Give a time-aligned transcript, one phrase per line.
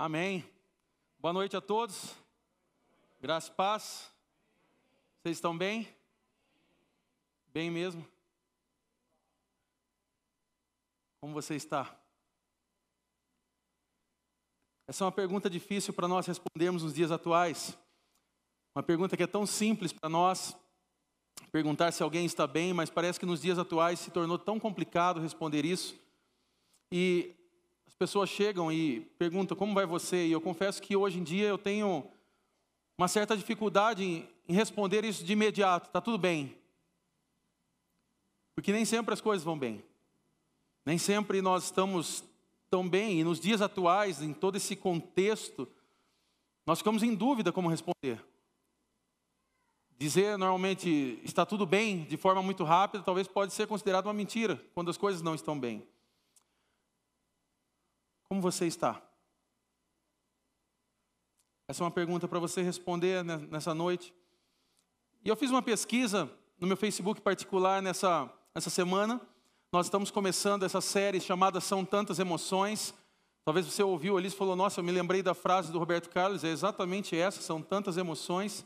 [0.00, 0.48] Amém.
[1.18, 2.14] Boa noite a todos.
[3.20, 4.08] Graça e paz.
[5.16, 5.92] Vocês estão bem?
[7.48, 8.06] Bem mesmo?
[11.20, 11.98] Como você está?
[14.86, 17.76] Essa é uma pergunta difícil para nós respondermos nos dias atuais.
[18.76, 20.56] Uma pergunta que é tão simples para nós
[21.50, 25.18] perguntar se alguém está bem, mas parece que nos dias atuais se tornou tão complicado
[25.18, 25.98] responder isso.
[26.92, 27.34] E
[27.98, 31.58] pessoas chegam e perguntam como vai você, e eu confesso que hoje em dia eu
[31.58, 32.08] tenho
[32.96, 36.56] uma certa dificuldade em, responder isso de imediato, está tudo bem.
[38.54, 39.84] Porque nem sempre as coisas vão bem.
[40.86, 42.24] Nem sempre nós estamos
[42.70, 45.68] tão bem, e nos dias atuais, em todo esse contexto,
[46.64, 48.24] nós ficamos em dúvida como responder.
[49.98, 54.62] Dizer normalmente está tudo bem de forma muito rápida, talvez pode ser considerado uma mentira
[54.72, 55.84] quando as coisas não estão bem.
[58.28, 59.02] Como você está?
[61.68, 64.14] Essa é uma pergunta para você responder nessa noite.
[65.24, 69.20] E eu fiz uma pesquisa no meu Facebook particular nessa, nessa semana.
[69.72, 72.94] Nós estamos começando essa série chamada São Tantas Emoções.
[73.44, 76.44] Talvez você ouviu ali e falou: Nossa, eu me lembrei da frase do Roberto Carlos.
[76.44, 78.64] É exatamente essa: são tantas emoções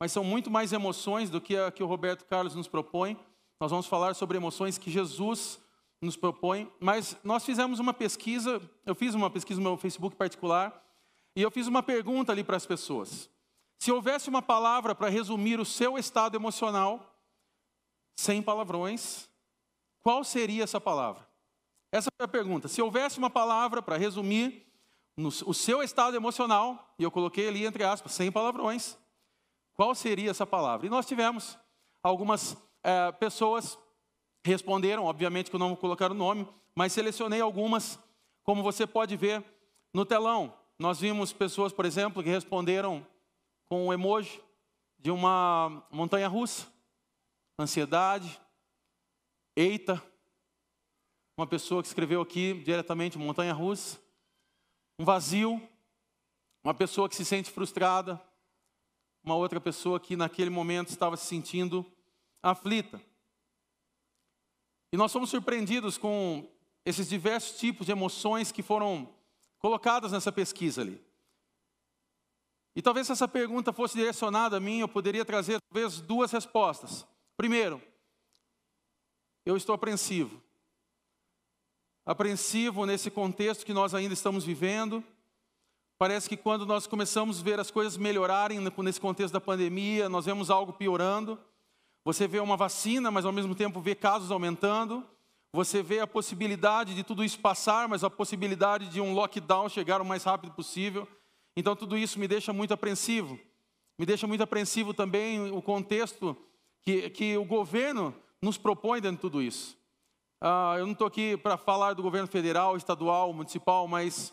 [0.00, 3.18] mas são muito mais emoções do que a que o Roberto Carlos nos propõe.
[3.60, 5.60] Nós vamos falar sobre emoções que Jesus
[6.00, 10.82] nos propõe, mas nós fizemos uma pesquisa, eu fiz uma pesquisa no meu Facebook particular,
[11.36, 13.30] e eu fiz uma pergunta ali para as pessoas.
[13.78, 17.18] Se houvesse uma palavra para resumir o seu estado emocional,
[18.18, 19.28] sem palavrões,
[20.02, 21.26] qual seria essa palavra?
[21.92, 22.68] Essa foi a pergunta.
[22.68, 24.66] Se houvesse uma palavra para resumir
[25.16, 28.96] no, o seu estado emocional, e eu coloquei ali entre aspas, sem palavrões,
[29.74, 30.86] qual seria essa palavra?
[30.86, 31.58] E nós tivemos
[32.02, 33.78] algumas é, pessoas
[34.44, 37.98] responderam, obviamente que eu não vou colocar o nome, mas selecionei algumas,
[38.42, 39.44] como você pode ver
[39.92, 40.54] no telão.
[40.78, 43.06] Nós vimos pessoas, por exemplo, que responderam
[43.68, 44.40] com um emoji
[44.98, 46.66] de uma montanha russa,
[47.58, 48.40] ansiedade,
[49.54, 50.02] eita.
[51.36, 53.98] Uma pessoa que escreveu aqui diretamente montanha russa,
[54.98, 55.60] um vazio,
[56.62, 58.20] uma pessoa que se sente frustrada,
[59.24, 61.84] uma outra pessoa que naquele momento estava se sentindo
[62.42, 63.00] aflita.
[64.92, 66.48] E nós fomos surpreendidos com
[66.84, 69.08] esses diversos tipos de emoções que foram
[69.58, 71.00] colocadas nessa pesquisa ali.
[72.74, 77.06] E talvez se essa pergunta fosse direcionada a mim, eu poderia trazer talvez duas respostas.
[77.36, 77.82] Primeiro,
[79.44, 80.42] eu estou apreensivo.
[82.06, 85.04] Apreensivo nesse contexto que nós ainda estamos vivendo
[86.00, 90.24] Parece que quando nós começamos a ver as coisas melhorarem nesse contexto da pandemia, nós
[90.24, 91.38] vemos algo piorando.
[92.04, 95.04] Você vê uma vacina, mas ao mesmo tempo vê casos aumentando.
[95.52, 100.00] Você vê a possibilidade de tudo isso passar, mas a possibilidade de um lockdown chegar
[100.00, 101.06] o mais rápido possível.
[101.56, 103.38] Então tudo isso me deixa muito apreensivo.
[103.98, 106.36] Me deixa muito apreensivo também o contexto
[106.82, 109.76] que, que o governo nos propõe dentro de tudo isso.
[110.40, 114.32] Ah, eu não estou aqui para falar do governo federal, estadual, municipal, mas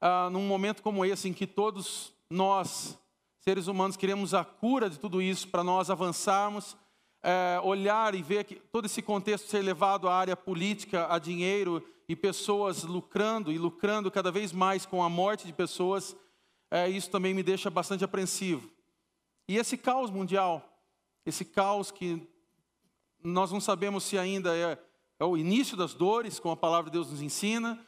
[0.00, 2.98] ah, num momento como esse, em que todos nós,
[3.40, 6.76] seres humanos, queremos a cura de tudo isso, para nós avançarmos,
[7.24, 11.82] é, olhar e ver que todo esse contexto ser levado à área política, a dinheiro
[12.06, 16.14] e pessoas lucrando e lucrando cada vez mais com a morte de pessoas,
[16.70, 18.70] é, isso também me deixa bastante apreensivo.
[19.48, 20.62] E esse caos mundial,
[21.24, 22.28] esse caos que
[23.22, 24.78] nós não sabemos se ainda é,
[25.18, 27.80] é o início das dores, como a palavra de Deus nos ensina,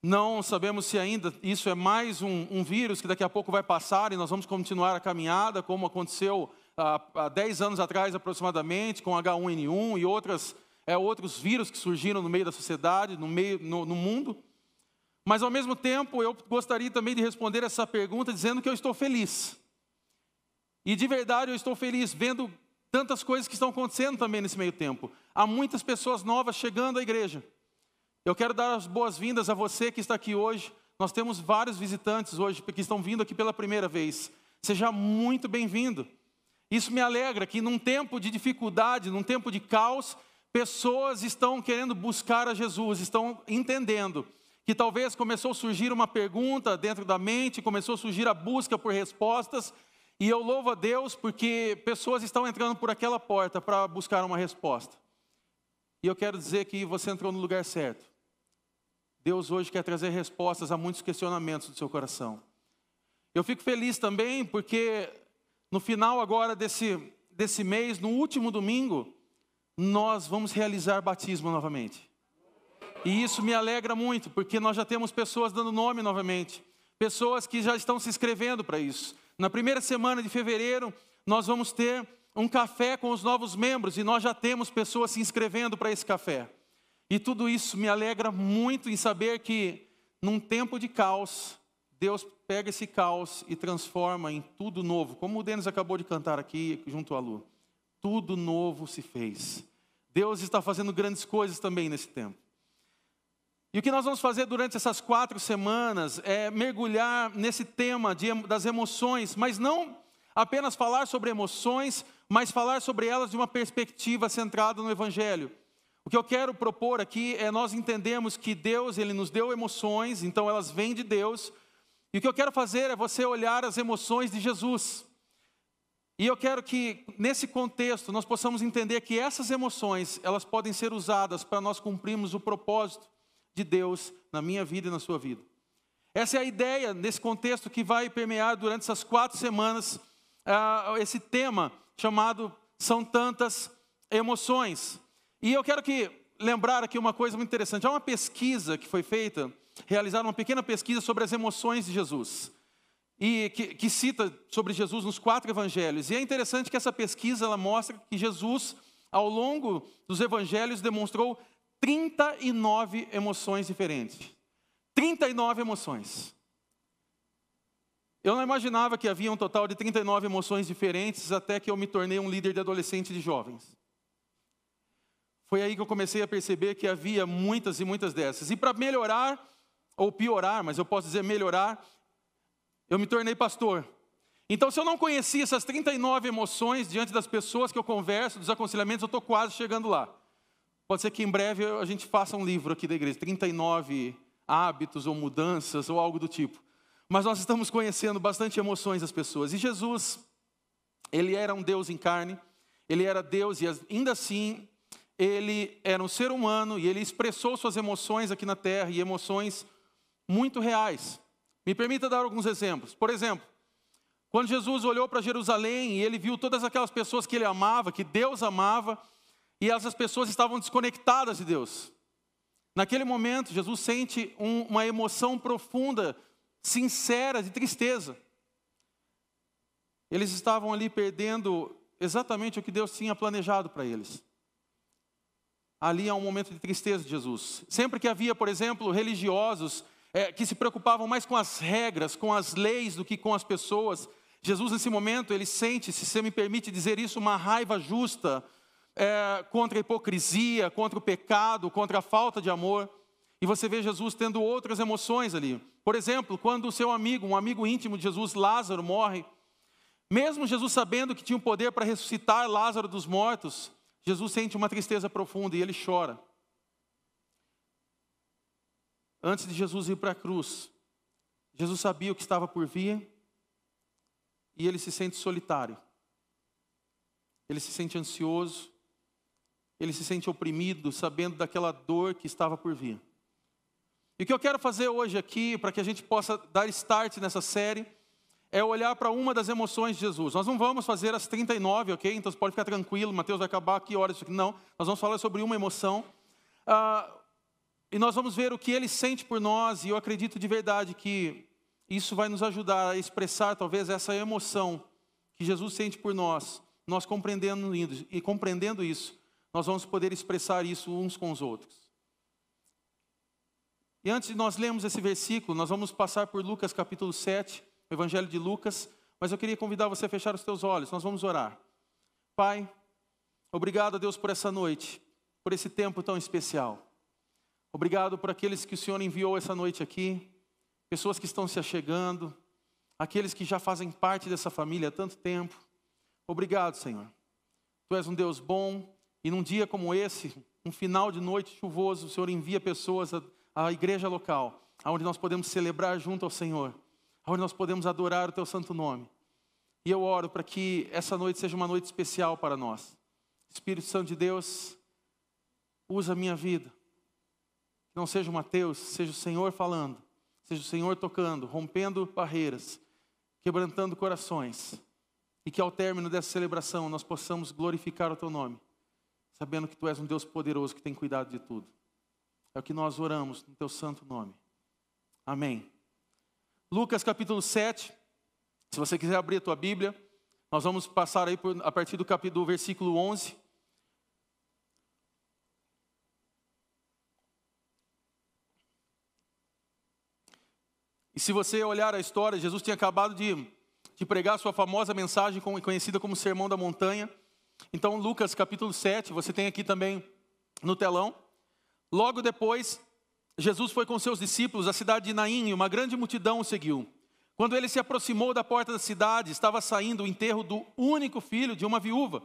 [0.00, 3.64] não sabemos se ainda isso é mais um, um, vírus que daqui a pouco vai
[3.64, 9.02] passar e nós vamos continuar a caminhada, como aconteceu há, há 10 anos atrás aproximadamente,
[9.02, 10.54] com H1N1 e outras,
[10.86, 14.42] é, outros vírus que surgiram no meio da sociedade, no, meio, no, no mundo.
[15.26, 18.94] Mas ao mesmo tempo, eu gostaria também de responder essa pergunta dizendo que eu estou
[18.94, 19.58] feliz.
[20.86, 22.50] E de verdade eu estou feliz vendo
[22.90, 25.12] tantas coisas que estão acontecendo também nesse meio tempo.
[25.34, 27.44] Há muitas pessoas novas chegando à igreja.
[28.24, 30.72] Eu quero dar as boas-vindas a você que está aqui hoje.
[30.98, 34.32] Nós temos vários visitantes hoje que estão vindo aqui pela primeira vez.
[34.62, 36.08] Seja muito bem-vindo.
[36.70, 40.16] Isso me alegra que num tempo de dificuldade, num tempo de caos,
[40.52, 44.26] pessoas estão querendo buscar a Jesus, estão entendendo
[44.64, 48.78] que talvez começou a surgir uma pergunta dentro da mente, começou a surgir a busca
[48.78, 49.72] por respostas,
[50.20, 54.36] e eu louvo a Deus porque pessoas estão entrando por aquela porta para buscar uma
[54.36, 54.98] resposta.
[56.02, 58.04] E eu quero dizer que você entrou no lugar certo.
[59.24, 62.42] Deus hoje quer trazer respostas a muitos questionamentos do seu coração.
[63.34, 65.08] Eu fico feliz também porque
[65.70, 66.96] no final agora desse,
[67.30, 69.14] desse mês, no último domingo,
[69.76, 72.08] nós vamos realizar batismo novamente.
[73.04, 76.64] E isso me alegra muito, porque nós já temos pessoas dando nome novamente,
[76.98, 79.14] pessoas que já estão se inscrevendo para isso.
[79.38, 80.92] Na primeira semana de fevereiro,
[81.26, 85.20] nós vamos ter um café com os novos membros e nós já temos pessoas se
[85.20, 86.48] inscrevendo para esse café.
[87.10, 89.86] E tudo isso me alegra muito em saber que,
[90.22, 91.57] num tempo de caos,
[92.00, 96.38] Deus pega esse caos e transforma em tudo novo, como o Denis acabou de cantar
[96.38, 97.46] aqui junto à Lu.
[98.00, 99.64] Tudo novo se fez.
[100.14, 102.38] Deus está fazendo grandes coisas também nesse tempo.
[103.72, 108.32] E o que nós vamos fazer durante essas quatro semanas é mergulhar nesse tema de,
[108.46, 109.96] das emoções, mas não
[110.34, 115.50] apenas falar sobre emoções, mas falar sobre elas de uma perspectiva centrada no Evangelho.
[116.04, 120.22] O que eu quero propor aqui é nós entendemos que Deus, Ele nos deu emoções,
[120.22, 121.52] então elas vêm de Deus,
[122.12, 125.06] e o que eu quero fazer é você olhar as emoções de Jesus.
[126.18, 130.92] E eu quero que nesse contexto nós possamos entender que essas emoções, elas podem ser
[130.92, 133.08] usadas para nós cumprirmos o propósito
[133.54, 135.42] de Deus na minha vida e na sua vida.
[136.14, 139.96] Essa é a ideia nesse contexto que vai permear durante essas quatro semanas
[140.46, 143.70] uh, esse tema chamado São Tantas
[144.10, 144.98] Emoções.
[145.40, 146.10] E eu quero que
[146.40, 147.86] lembrar aqui uma coisa muito interessante.
[147.86, 149.52] Há uma pesquisa que foi feita,
[149.86, 152.52] realizaram uma pequena pesquisa sobre as emoções de Jesus.
[153.20, 156.10] E que, que, cita sobre Jesus nos quatro evangelhos.
[156.10, 158.76] E é interessante que essa pesquisa ela mostra que Jesus,
[159.10, 161.36] ao longo dos evangelhos, demonstrou
[161.80, 164.30] 39 emoções diferentes.
[164.94, 166.34] 39 emoções.
[168.22, 171.86] Eu não imaginava que havia um total de 39 emoções diferentes até que eu me
[171.86, 173.76] tornei um líder de adolescente e de jovens.
[175.46, 178.50] Foi aí que eu comecei a perceber que havia muitas e muitas dessas.
[178.50, 179.42] E para melhorar,
[179.98, 181.84] ou piorar, mas eu posso dizer melhorar,
[182.88, 183.86] eu me tornei pastor.
[184.48, 188.48] Então, se eu não conhecia essas 39 emoções diante das pessoas que eu converso, dos
[188.48, 190.08] aconselhamentos, eu estou quase chegando lá.
[190.86, 194.16] Pode ser que em breve a gente faça um livro aqui da igreja, 39
[194.46, 196.62] hábitos ou mudanças ou algo do tipo.
[197.10, 199.52] Mas nós estamos conhecendo bastante emoções das pessoas.
[199.52, 200.18] E Jesus,
[201.12, 202.38] ele era um Deus em carne,
[202.88, 204.66] ele era Deus e ainda assim
[205.18, 209.66] ele era um ser humano e ele expressou suas emoções aqui na terra e emoções
[210.28, 211.20] muito reais.
[211.66, 212.94] Me permita dar alguns exemplos.
[212.94, 213.46] Por exemplo,
[214.30, 218.04] quando Jesus olhou para Jerusalém e ele viu todas aquelas pessoas que ele amava, que
[218.04, 219.00] Deus amava,
[219.60, 221.92] e essas pessoas estavam desconectadas de Deus.
[222.76, 226.16] Naquele momento, Jesus sente um, uma emoção profunda,
[226.62, 228.16] sincera, de tristeza.
[230.10, 234.22] Eles estavam ali perdendo exatamente o que Deus tinha planejado para eles
[235.80, 237.64] ali há um momento de tristeza de Jesus.
[237.68, 239.84] Sempre que havia, por exemplo, religiosos
[240.18, 243.44] é, que se preocupavam mais com as regras, com as leis, do que com as
[243.44, 244.08] pessoas,
[244.42, 248.44] Jesus, nesse momento, ele sente, se você me permite dizer isso, uma raiva justa
[248.96, 252.90] é, contra a hipocrisia, contra o pecado, contra a falta de amor.
[253.40, 255.60] E você vê Jesus tendo outras emoções ali.
[255.84, 259.24] Por exemplo, quando o seu amigo, um amigo íntimo de Jesus, Lázaro, morre,
[260.12, 263.70] mesmo Jesus sabendo que tinha o poder para ressuscitar Lázaro dos mortos,
[264.04, 266.18] Jesus sente uma tristeza profunda e ele chora.
[269.22, 270.70] Antes de Jesus ir para a cruz,
[271.54, 273.08] Jesus sabia o que estava por vir
[274.56, 275.76] e ele se sente solitário.
[277.48, 278.70] Ele se sente ansioso,
[279.80, 283.00] ele se sente oprimido, sabendo daquela dor que estava por vir.
[284.18, 287.16] E o que eu quero fazer hoje aqui, para que a gente possa dar start
[287.18, 287.86] nessa série,
[288.50, 290.34] é olhar para uma das emoções de Jesus.
[290.34, 292.14] Nós não vamos fazer as 39, ok?
[292.14, 294.32] Então você pode ficar tranquilo, Mateus vai acabar que horas isso aqui.
[294.32, 296.04] Não, nós vamos falar sobre uma emoção.
[296.66, 297.17] Ah,
[297.90, 300.94] e nós vamos ver o que ele sente por nós, e eu acredito de verdade
[300.94, 301.46] que
[301.88, 304.84] isso vai nos ajudar a expressar talvez essa emoção
[305.34, 306.62] que Jesus sente por nós.
[306.86, 309.18] Nós compreendendo e compreendendo isso,
[309.52, 311.88] nós vamos poder expressar isso uns com os outros.
[314.04, 317.94] E antes de nós lermos esse versículo, nós vamos passar por Lucas capítulo 7, o
[317.94, 318.88] Evangelho de Lucas,
[319.20, 321.58] mas eu queria convidar você a fechar os teus olhos, nós vamos orar.
[322.36, 322.68] Pai,
[323.50, 325.02] obrigado a Deus por essa noite,
[325.42, 326.87] por esse tempo tão especial.
[327.72, 330.28] Obrigado por aqueles que o Senhor enviou essa noite aqui,
[330.88, 332.34] pessoas que estão se achegando,
[332.98, 335.56] aqueles que já fazem parte dessa família há tanto tempo.
[336.26, 337.10] Obrigado, Senhor.
[337.88, 340.34] Tu és um Deus bom e num dia como esse,
[340.64, 343.12] um final de noite chuvoso, o Senhor envia pessoas
[343.54, 346.74] à, igreja local, onde nós podemos celebrar junto ao Senhor
[347.32, 349.08] onde nós podemos adorar o Teu santo nome.
[349.84, 352.96] E eu oro para que essa noite seja uma noite especial para nós.
[353.50, 354.76] Espírito Santo de Deus,
[355.88, 356.72] usa a minha vida.
[357.98, 360.00] Não seja o Mateus, seja o Senhor falando,
[360.44, 362.80] seja o Senhor tocando, rompendo barreiras,
[363.42, 364.80] quebrantando corações.
[365.44, 368.56] E que ao término dessa celebração nós possamos glorificar o Teu nome,
[369.32, 371.66] sabendo que Tu és um Deus poderoso que tem cuidado de tudo.
[372.54, 374.32] É o que nós oramos no Teu santo nome.
[375.26, 375.68] Amém.
[376.70, 377.92] Lucas capítulo 7.
[378.70, 379.92] Se você quiser abrir a tua Bíblia,
[380.52, 383.36] nós vamos passar aí a partir do capítulo, do versículo 11.
[391.18, 393.44] E se você olhar a história, Jesus tinha acabado de,
[393.96, 397.10] de pregar a sua famosa mensagem conhecida como Sermão da Montanha.
[397.72, 400.00] Então, Lucas capítulo 7, você tem aqui também
[400.62, 401.12] no telão.
[401.90, 402.80] Logo depois,
[403.36, 406.88] Jesus foi com seus discípulos à cidade de Naim e uma grande multidão o seguiu.
[407.36, 411.56] Quando ele se aproximou da porta da cidade, estava saindo o enterro do único filho
[411.56, 412.22] de uma viúva,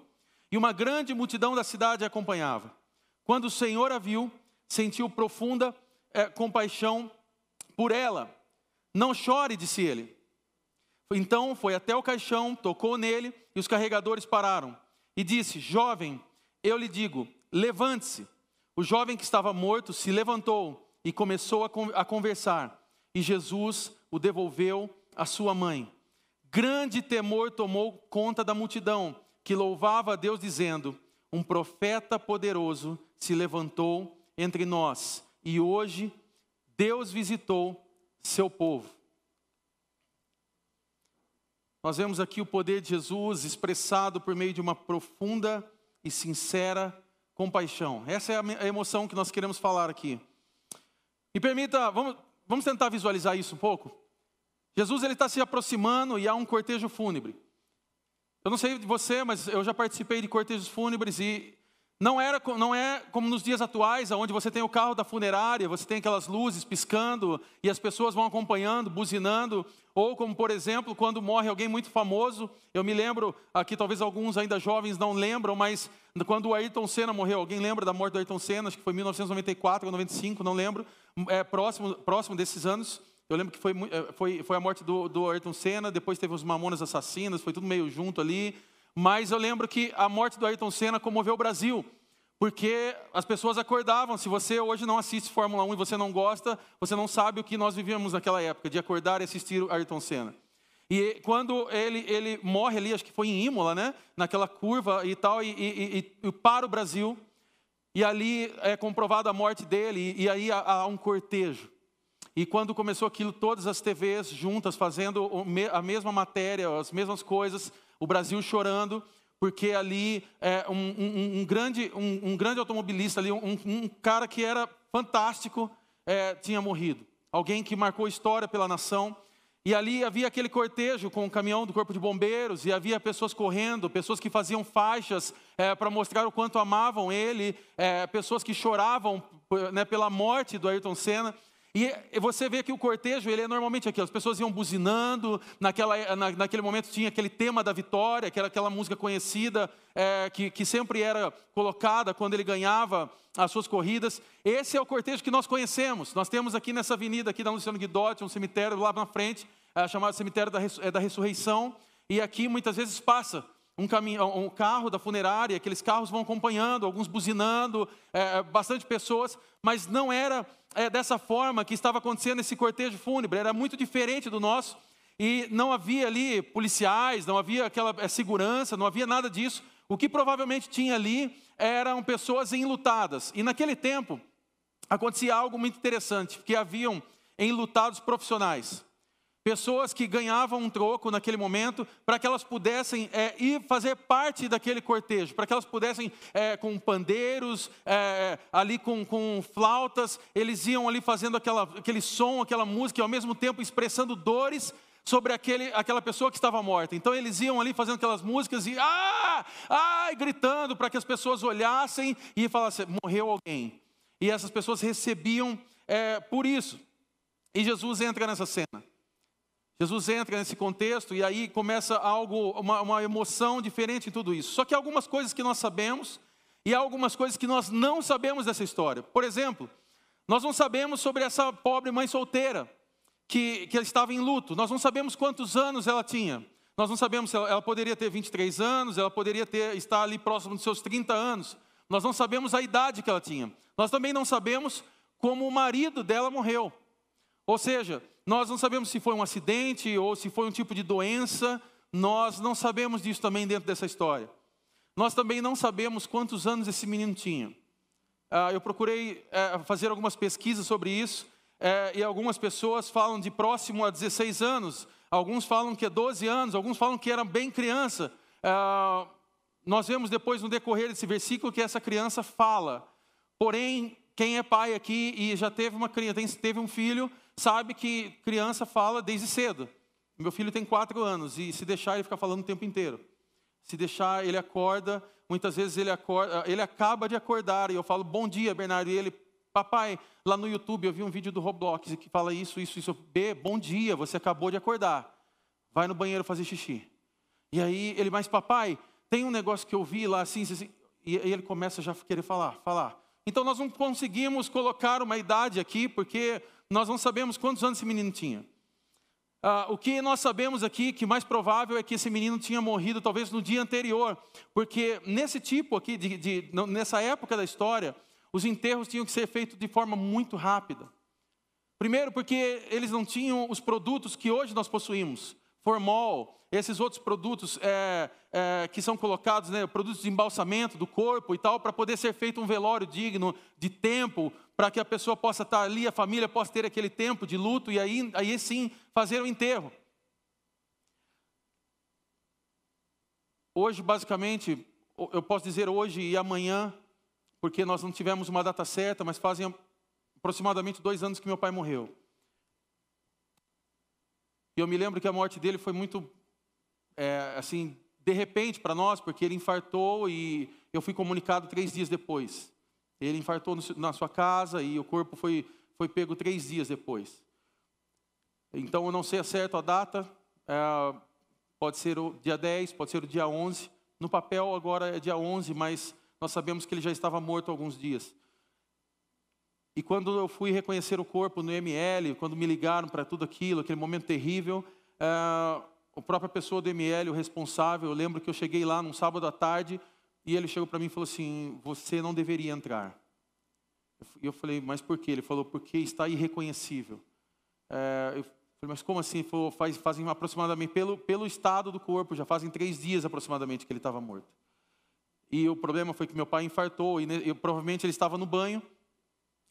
[0.51, 2.71] e uma grande multidão da cidade acompanhava.
[3.23, 4.31] Quando o Senhor a viu,
[4.67, 5.75] sentiu profunda
[6.13, 7.09] é, compaixão
[7.75, 8.42] por ela
[8.93, 10.15] não chore, disse ele.
[11.11, 14.77] Então foi até o caixão, tocou nele e os carregadores pararam.
[15.15, 16.21] E disse: Jovem,
[16.63, 18.27] eu lhe digo, levante-se.
[18.75, 22.81] O jovem que estava morto se levantou e começou a conversar.
[23.13, 25.91] E Jesus o devolveu à sua mãe.
[26.51, 30.97] Grande temor tomou conta da multidão, que louvava a Deus, dizendo:
[31.31, 36.11] Um profeta poderoso se levantou entre nós, e hoje
[36.75, 37.82] Deus visitou
[38.23, 38.89] seu povo.
[41.83, 45.69] Nós vemos aqui o poder de Jesus expressado por meio de uma profunda
[46.03, 46.97] e sincera
[47.33, 48.03] compaixão.
[48.07, 50.19] Essa é a emoção que nós queremos falar aqui.
[51.33, 52.15] Me permita, vamos,
[52.47, 53.91] vamos tentar visualizar isso um pouco.
[54.77, 57.35] Jesus ele está se aproximando e há um cortejo fúnebre.
[58.43, 61.57] Eu não sei de você, mas eu já participei de cortejos fúnebres e
[62.03, 65.69] não, era, não é como nos dias atuais, onde você tem o carro da funerária,
[65.69, 69.65] você tem aquelas luzes piscando e as pessoas vão acompanhando, buzinando.
[69.95, 72.49] Ou como, por exemplo, quando morre alguém muito famoso.
[72.73, 75.89] Eu me lembro, aqui talvez alguns ainda jovens não lembram, mas
[76.25, 78.67] quando o Ayrton Senna morreu, alguém lembra da morte do Ayrton Senna?
[78.67, 80.85] Acho que foi 1994 ou 95, não lembro.
[81.29, 82.99] É próximo, próximo desses anos.
[83.29, 86.33] Eu lembro que foi, é, foi, foi a morte do, do Ayrton Senna, depois teve
[86.33, 88.57] os Mamonas Assassinas, foi tudo meio junto ali.
[88.95, 91.83] Mas eu lembro que a morte do Ayrton Senna comoveu o Brasil,
[92.37, 94.17] porque as pessoas acordavam.
[94.17, 97.43] Se você hoje não assiste Fórmula 1 e você não gosta, você não sabe o
[97.43, 100.35] que nós vivíamos naquela época, de acordar e assistir o Ayrton Senna.
[100.89, 103.95] E quando ele, ele morre ali, acho que foi em Imola, né?
[104.15, 107.17] naquela curva e tal, e, e, e, e para o Brasil,
[107.95, 111.71] e ali é comprovada a morte dele, e, aí há um cortejo.
[112.35, 115.29] E quando começou aquilo, todas as TVs juntas fazendo
[115.71, 117.71] a mesma matéria, as mesmas coisas,
[118.03, 119.01] o Brasil chorando,
[119.39, 124.67] porque ali é, um, um, um, grande, um, grande automobilista, ali, um, cara que era
[124.91, 125.71] fantástico,
[126.05, 127.05] é, tinha morrido.
[127.31, 129.15] Alguém que marcou história pela nação.
[129.65, 133.33] E ali havia aquele cortejo com o caminhão do Corpo de Bombeiros, e havia pessoas
[133.33, 138.53] correndo, pessoas que faziam faixas é, para mostrar o quanto amavam ele, é, pessoas que
[138.53, 139.23] choravam
[139.71, 141.33] né, pela morte do Ayrton Senna.
[141.75, 146.15] E você vê que o cortejo, ele é normalmente aqui, as pessoas iam buzinando, naquela,
[146.15, 150.51] na, naquele momento tinha aquele tema da vitória, que era aquela música conhecida, é, que,
[150.51, 154.21] que sempre era colocada quando ele ganhava as suas corridas.
[154.45, 156.13] Esse é o cortejo que nós conhecemos.
[156.13, 159.87] Nós temos aqui nessa avenida aqui da Luciano Guidotti, um cemitério lá na frente, é,
[159.87, 161.75] chamado Cemitério da, é, da Ressurreição,
[162.07, 163.43] e aqui muitas vezes passa
[163.77, 168.85] um, caminho, um carro da funerária, aqueles carros vão acompanhando, alguns buzinando, é, é, bastante
[168.85, 173.75] pessoas, mas não era é, dessa forma que estava acontecendo esse cortejo fúnebre, era muito
[173.75, 174.77] diferente do nosso,
[175.19, 179.63] e não havia ali policiais, não havia aquela é, segurança, não havia nada disso.
[179.87, 184.19] O que provavelmente tinha ali eram pessoas enlutadas, e naquele tempo
[184.89, 187.01] acontecia algo muito interessante, porque haviam
[187.37, 188.85] enlutados profissionais.
[189.43, 194.47] Pessoas que ganhavam um troco naquele momento para que elas pudessem é, ir fazer parte
[194.47, 200.65] daquele cortejo, para que elas pudessem, é, com pandeiros, é, ali com, com flautas, eles
[200.65, 204.73] iam ali fazendo aquela, aquele som, aquela música, e ao mesmo tempo expressando dores
[205.03, 206.95] sobre aquele, aquela pessoa que estava morta.
[206.95, 211.43] Então eles iam ali fazendo aquelas músicas e ah, ah, gritando para que as pessoas
[211.43, 213.81] olhassem e falassem: morreu alguém.
[214.21, 216.79] E essas pessoas recebiam é, por isso.
[217.53, 218.92] E Jesus entra nessa cena.
[219.83, 224.53] Jesus entra nesse contexto e aí começa algo, uma, uma emoção diferente em tudo isso.
[224.53, 226.19] Só que há algumas coisas que nós sabemos
[226.65, 229.03] e há algumas coisas que nós não sabemos dessa história.
[229.03, 229.69] Por exemplo,
[230.27, 232.69] nós não sabemos sobre essa pobre mãe solteira
[233.27, 234.55] que, que estava em luto.
[234.55, 236.45] Nós não sabemos quantos anos ela tinha.
[236.77, 240.17] Nós não sabemos se ela, ela poderia ter 23 anos, ela poderia ter, estar ali
[240.17, 241.57] próximo dos seus 30 anos.
[241.89, 243.51] Nós não sabemos a idade que ela tinha.
[243.77, 244.83] Nós também não sabemos
[245.17, 246.71] como o marido dela morreu.
[247.45, 250.83] Ou seja, nós não sabemos se foi um acidente ou se foi um tipo de
[250.83, 254.29] doença, nós não sabemos disso também dentro dessa história.
[254.95, 257.53] Nós também não sabemos quantos anos esse menino tinha.
[258.29, 261.27] Ah, eu procurei eh, fazer algumas pesquisas sobre isso.
[261.59, 266.27] é, e algumas pessoas falam de próximo a 16 anos, alguns falam que é 12
[266.27, 268.11] anos, alguns falam que era bem criança.
[268.41, 268.49] É,
[269.65, 272.85] nós vemos depois no decorrer desse versículo que essa criança fala.
[273.39, 278.11] Porém, quem é pai aqui e já teve uma criança, teve um filho, sabe que
[278.23, 279.69] criança fala desde cedo.
[280.17, 282.99] Meu filho tem quatro anos e se deixar ele fica falando o tempo inteiro.
[283.63, 288.03] Se deixar ele acorda, muitas vezes ele acorda, ele acaba de acordar e eu falo
[288.03, 289.11] bom dia Bernardo e ele,
[289.51, 292.93] papai, lá no YouTube eu vi um vídeo do Roblox que fala isso, isso, isso.
[292.93, 295.13] B, bom dia, você acabou de acordar.
[295.71, 296.87] Vai no banheiro fazer xixi.
[297.51, 298.77] E aí ele, mas papai,
[299.09, 300.69] tem um negócio que eu vi lá assim, assim
[301.05, 302.97] e aí ele começa já a querer falar, falar.
[303.25, 307.85] Então nós não conseguimos colocar uma idade aqui, porque nós não sabemos quantos anos esse
[307.85, 308.45] menino tinha.
[309.41, 313.01] Ah, o que nós sabemos aqui, que mais provável é que esse menino tinha morrido
[313.01, 314.17] talvez no dia anterior,
[314.53, 317.93] porque nesse tipo aqui, de, de, nessa época da história,
[318.31, 320.89] os enterros tinham que ser feitos de forma muito rápida.
[321.77, 327.59] Primeiro, porque eles não tinham os produtos que hoje nós possuímos, formol, esses outros produtos
[327.61, 331.97] é, é, que são colocados, né, produtos de embalsamento do corpo e tal, para poder
[331.97, 335.91] ser feito um velório digno de tempo, para que a pessoa possa estar ali, a
[335.91, 339.71] família possa ter aquele tempo de luto e aí, aí sim fazer o enterro.
[343.55, 344.65] Hoje, basicamente,
[345.11, 346.73] eu posso dizer hoje e amanhã,
[347.41, 349.53] porque nós não tivemos uma data certa, mas fazem
[350.15, 351.95] aproximadamente dois anos que meu pai morreu.
[354.55, 356.09] E eu me lembro que a morte dele foi muito
[356.95, 361.89] é, assim, de repente para nós, porque ele infartou e eu fui comunicado três dias
[361.89, 362.52] depois.
[363.05, 365.45] Ele infartou na sua casa e o corpo foi,
[365.77, 367.21] foi pego três dias depois.
[368.53, 370.07] Então eu não sei a certo a data,
[370.47, 370.95] é,
[371.59, 373.69] pode ser o dia 10, pode ser o dia 11.
[373.99, 377.51] No papel agora é dia 11, mas nós sabemos que ele já estava morto há
[377.51, 378.15] alguns dias.
[379.75, 383.61] E quando eu fui reconhecer o corpo no ML, quando me ligaram para tudo aquilo,
[383.61, 384.63] aquele momento terrível,
[384.99, 385.05] é,
[385.95, 389.27] a própria pessoa do ML, o responsável, eu lembro que eu cheguei lá num sábado
[389.27, 389.79] à tarde
[390.25, 392.97] e ele chegou para mim e falou assim: Você não deveria entrar.
[394.21, 395.11] E eu falei: Mas por quê?
[395.11, 396.99] Ele falou: Porque está irreconhecível.
[397.69, 398.33] É, eu falei:
[398.67, 399.19] Mas como assim?
[399.19, 403.65] Ele falou: faz, Fazem aproximadamente, pelo, pelo estado do corpo, já fazem três dias aproximadamente
[403.65, 404.27] que ele estava morto.
[405.31, 408.61] E o problema foi que meu pai infartou e eu, provavelmente ele estava no banho.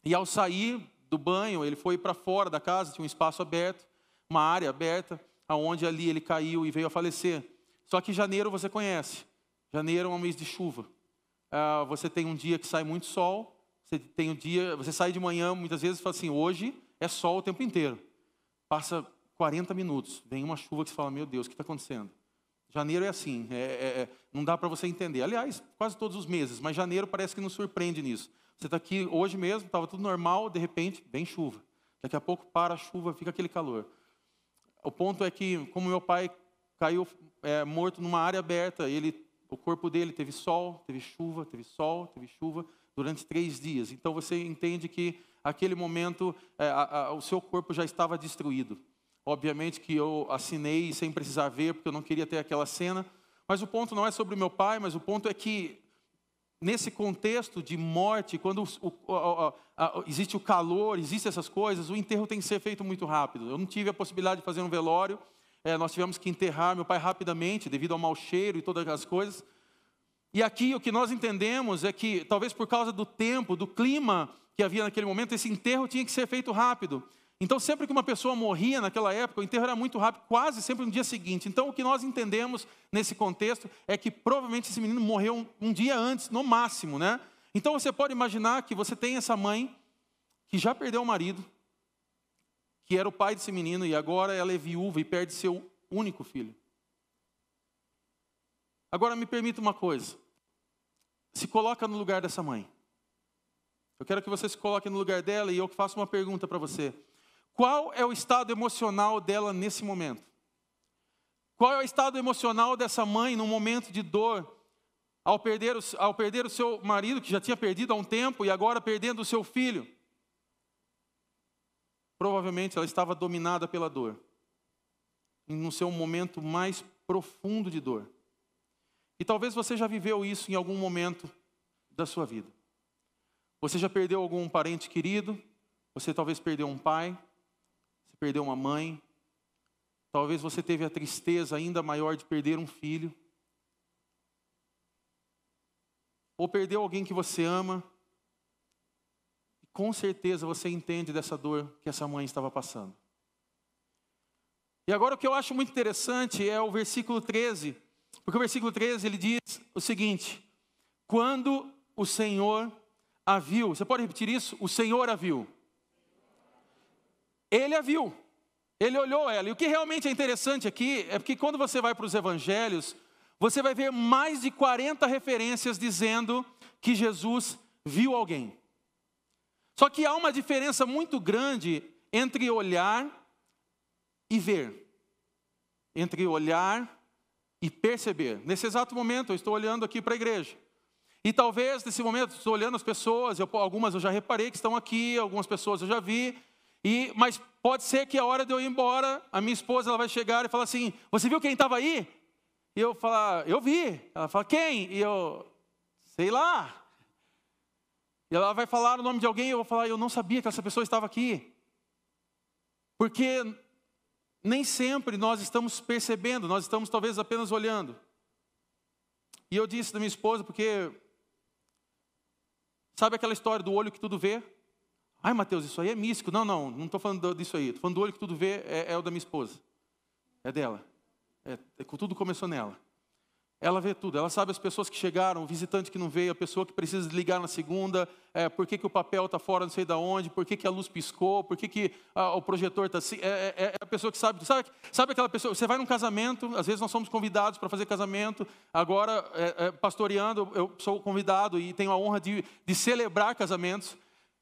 [0.05, 3.85] E ao sair do banho, ele foi para fora da casa, tinha um espaço aberto,
[4.29, 7.43] uma área aberta aonde ali ele caiu e veio a falecer.
[7.85, 9.25] Só que janeiro você conhece.
[9.73, 10.85] Janeiro é um mês de chuva.
[11.51, 13.59] Ah, você tem um dia que sai muito sol.
[13.85, 17.07] Você tem um dia, você sai de manhã muitas vezes e fala assim: hoje é
[17.07, 17.99] sol o tempo inteiro.
[18.69, 19.05] Passa
[19.35, 22.09] 40 minutos, vem uma chuva que você fala: meu Deus, o que está acontecendo?
[22.69, 25.21] Janeiro é assim, é, é, é não dá para você entender.
[25.21, 28.31] Aliás, quase todos os meses, mas janeiro parece que nos surpreende nisso.
[28.57, 31.61] Você está aqui hoje mesmo, estava tudo normal, de repente vem chuva.
[32.01, 33.85] Daqui a pouco para a chuva, fica aquele calor.
[34.83, 36.29] O ponto é que, como meu pai
[36.79, 37.07] caiu
[37.41, 39.22] é, morto numa área aberta, ele,
[39.53, 43.91] o corpo dele teve sol, teve chuva, teve sol, teve chuva durante três dias.
[43.91, 48.79] Então você entende que aquele momento é, a, a, o seu corpo já estava destruído.
[49.23, 53.05] Obviamente que eu assinei sem precisar ver, porque eu não queria ter aquela cena.
[53.47, 55.79] Mas o ponto não é sobre meu pai, mas o ponto é que
[56.59, 59.53] nesse contexto de morte, quando o, o, o,
[60.07, 63.49] existe o calor, existem essas coisas, o enterro tem que ser feito muito rápido.
[63.49, 65.19] Eu não tive a possibilidade de fazer um velório,
[65.63, 69.05] é, nós tivemos que enterrar meu pai rapidamente, devido ao mau cheiro e todas as
[69.05, 69.43] coisas.
[70.33, 74.29] E aqui o que nós entendemos é que, talvez por causa do tempo, do clima
[74.55, 77.03] que havia naquele momento, esse enterro tinha que ser feito rápido.
[77.39, 80.85] Então, sempre que uma pessoa morria naquela época, o enterro era muito rápido, quase sempre
[80.85, 81.49] no dia seguinte.
[81.49, 85.73] Então, o que nós entendemos nesse contexto é que provavelmente esse menino morreu um, um
[85.73, 87.19] dia antes, no máximo, né?
[87.53, 89.75] Então, você pode imaginar que você tem essa mãe
[90.47, 91.43] que já perdeu o marido,
[92.85, 96.23] que era o pai desse menino, e agora ela é viúva e perde seu único
[96.23, 96.55] filho.
[98.91, 100.15] Agora, me permita uma coisa.
[101.33, 102.69] Se coloca no lugar dessa mãe.
[103.99, 106.57] Eu quero que você se coloque no lugar dela e eu faço uma pergunta para
[106.57, 106.93] você.
[107.53, 110.23] Qual é o estado emocional dela nesse momento?
[111.55, 114.57] Qual é o estado emocional dessa mãe no momento de dor,
[115.23, 118.43] ao perder, o, ao perder o seu marido, que já tinha perdido há um tempo,
[118.43, 119.87] e agora perdendo o seu filho?
[122.23, 124.17] Provavelmente ela estava dominada pela dor,
[125.45, 128.09] no seu momento mais profundo de dor.
[129.19, 131.29] E talvez você já viveu isso em algum momento
[131.91, 132.49] da sua vida.
[133.59, 135.37] Você já perdeu algum parente querido,
[135.93, 137.21] você talvez perdeu um pai,
[138.21, 139.01] perdeu uma mãe,
[140.09, 143.13] talvez você teve a tristeza ainda maior de perder um filho,
[146.37, 147.83] ou perdeu alguém que você ama.
[149.73, 152.95] Com certeza você entende dessa dor que essa mãe estava passando.
[154.87, 157.75] E agora o que eu acho muito interessante é o versículo 13,
[158.23, 159.39] porque o versículo 13 ele diz
[159.73, 160.47] o seguinte:
[161.07, 162.71] quando o Senhor
[163.25, 164.55] a viu, você pode repetir isso?
[164.59, 165.47] O Senhor a viu.
[167.49, 168.13] Ele a viu.
[168.79, 169.47] Ele olhou ela.
[169.47, 172.95] E o que realmente é interessante aqui é porque quando você vai para os evangelhos,
[173.39, 176.45] você vai ver mais de 40 referências dizendo
[176.81, 178.57] que Jesus viu alguém.
[179.77, 183.07] Só que há uma diferença muito grande entre olhar
[184.29, 184.87] e ver.
[185.95, 186.99] Entre olhar
[187.61, 188.41] e perceber.
[188.45, 190.57] Nesse exato momento, eu estou olhando aqui para a igreja.
[191.23, 194.75] E talvez nesse momento, estou olhando as pessoas, eu, algumas eu já reparei que estão
[194.75, 196.37] aqui, algumas pessoas eu já vi,
[196.83, 199.97] e, mas pode ser que a hora de eu ir embora, a minha esposa ela
[199.97, 202.05] vai chegar e falar assim: Você viu quem estava aí?
[202.75, 204.01] E eu falar: Eu vi.
[204.13, 204.91] Ela fala: Quem?
[204.91, 205.49] E eu,
[206.05, 206.82] sei lá.
[208.33, 210.47] E ela vai falar o nome de alguém eu vou falar: Eu não sabia que
[210.47, 211.53] essa pessoa estava aqui.
[212.97, 213.43] Porque
[214.43, 217.95] nem sempre nós estamos percebendo, nós estamos talvez apenas olhando.
[219.51, 220.91] E eu disse da minha esposa, porque
[222.95, 224.41] sabe aquela história do olho que tudo vê?
[225.21, 226.31] Ai, Mateus, isso aí é místico.
[226.31, 227.67] Não, não, não estou falando disso aí.
[227.67, 229.59] Estou falando do olho que tudo vê, é, é o da minha esposa.
[230.43, 230.83] É dela.
[231.45, 232.75] É, é, tudo começou nela.
[233.63, 236.35] Ela vê tudo, ela sabe as pessoas que chegaram, o visitante que não veio, a
[236.35, 239.71] pessoa que precisa ligar na segunda, é, por que, que o papel está fora, não
[239.71, 242.87] sei de onde, por que, que a luz piscou, por que, que ah, o projetor
[242.87, 243.19] está assim.
[243.21, 246.53] É, é, é, a pessoa que sabe, sabe, sabe aquela pessoa, você vai num casamento,
[246.57, 251.57] às vezes nós somos convidados para fazer casamento, agora, é, é, pastoreando, eu sou convidado
[251.57, 253.95] e tenho a honra de, de celebrar casamentos.